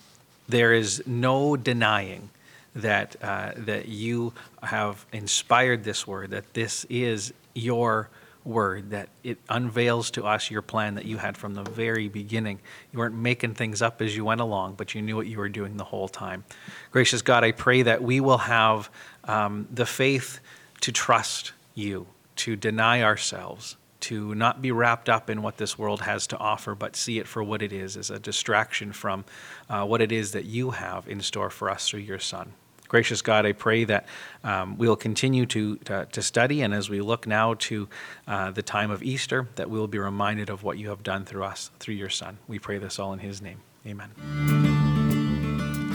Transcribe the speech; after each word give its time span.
there 0.47 0.73
is 0.73 1.03
no 1.05 1.55
denying 1.55 2.29
that 2.75 3.15
uh, 3.21 3.51
that 3.57 3.87
you 3.87 4.33
have 4.61 5.05
inspired 5.11 5.83
this 5.83 6.05
word, 6.05 6.31
that 6.31 6.53
this 6.53 6.85
is 6.89 7.33
your 7.55 8.09
word, 8.45 8.91
that 8.91 9.09
it 9.23 9.37
unveils 9.49 10.09
to 10.11 10.23
us 10.25 10.49
your 10.49 10.61
plan 10.61 10.95
that 10.95 11.05
you 11.05 11.17
had 11.17 11.37
from 11.37 11.53
the 11.53 11.63
very 11.63 12.07
beginning. 12.07 12.59
You 12.93 12.99
weren't 12.99 13.15
making 13.15 13.55
things 13.55 13.81
up 13.81 14.01
as 14.01 14.15
you 14.15 14.23
went 14.23 14.41
along, 14.41 14.75
but 14.75 14.95
you 14.95 15.01
knew 15.01 15.15
what 15.15 15.27
you 15.27 15.37
were 15.37 15.49
doing 15.49 15.77
the 15.77 15.83
whole 15.83 16.07
time. 16.07 16.45
Gracious 16.91 17.21
God, 17.21 17.43
I 17.43 17.51
pray 17.51 17.81
that 17.81 18.01
we 18.01 18.19
will 18.19 18.37
have 18.37 18.89
um, 19.25 19.67
the 19.71 19.85
faith 19.85 20.39
to 20.81 20.91
trust 20.91 21.51
you, 21.75 22.07
to 22.37 22.55
deny 22.55 23.01
ourselves, 23.01 23.75
to 24.01 24.35
not 24.35 24.61
be 24.61 24.71
wrapped 24.71 25.09
up 25.09 25.29
in 25.29 25.41
what 25.41 25.57
this 25.57 25.77
world 25.77 26.01
has 26.01 26.27
to 26.27 26.37
offer, 26.37 26.75
but 26.75 26.95
see 26.95 27.19
it 27.19 27.27
for 27.27 27.43
what 27.43 27.61
it 27.61 27.73
is, 27.73 27.97
as 27.97 28.09
a 28.09 28.19
distraction 28.19 28.91
from 28.91 29.25
uh, 29.69 29.85
what 29.85 30.01
it 30.01 30.11
is 30.11 30.31
that 30.31 30.45
you 30.45 30.71
have 30.71 31.07
in 31.07 31.21
store 31.21 31.49
for 31.49 31.69
us 31.69 31.89
through 31.89 32.01
your 32.01 32.19
Son. 32.19 32.53
Gracious 32.87 33.21
God, 33.21 33.45
I 33.45 33.51
pray 33.51 33.83
that 33.83 34.05
um, 34.43 34.77
we'll 34.77 34.95
continue 34.95 35.45
to, 35.47 35.75
to, 35.77 36.07
to, 36.09 36.21
study, 36.21 36.61
and 36.61 36.73
as 36.73 36.89
we 36.89 37.01
look 37.01 37.27
now 37.27 37.55
to 37.55 37.89
uh, 38.27 38.51
the 38.51 38.61
time 38.61 38.91
of 38.91 39.03
Easter, 39.03 39.47
that 39.55 39.69
we'll 39.69 39.87
be 39.87 39.99
reminded 39.99 40.49
of 40.49 40.63
what 40.63 40.77
you 40.77 40.89
have 40.89 41.03
done 41.03 41.25
through 41.25 41.43
us, 41.43 41.69
through 41.79 41.95
your 41.95 42.09
Son. 42.09 42.37
We 42.47 42.59
pray 42.59 42.77
this 42.77 42.97
all 42.97 43.11
in 43.11 43.19
his 43.19 43.41
name. 43.41 43.59
Amen. 43.85 44.09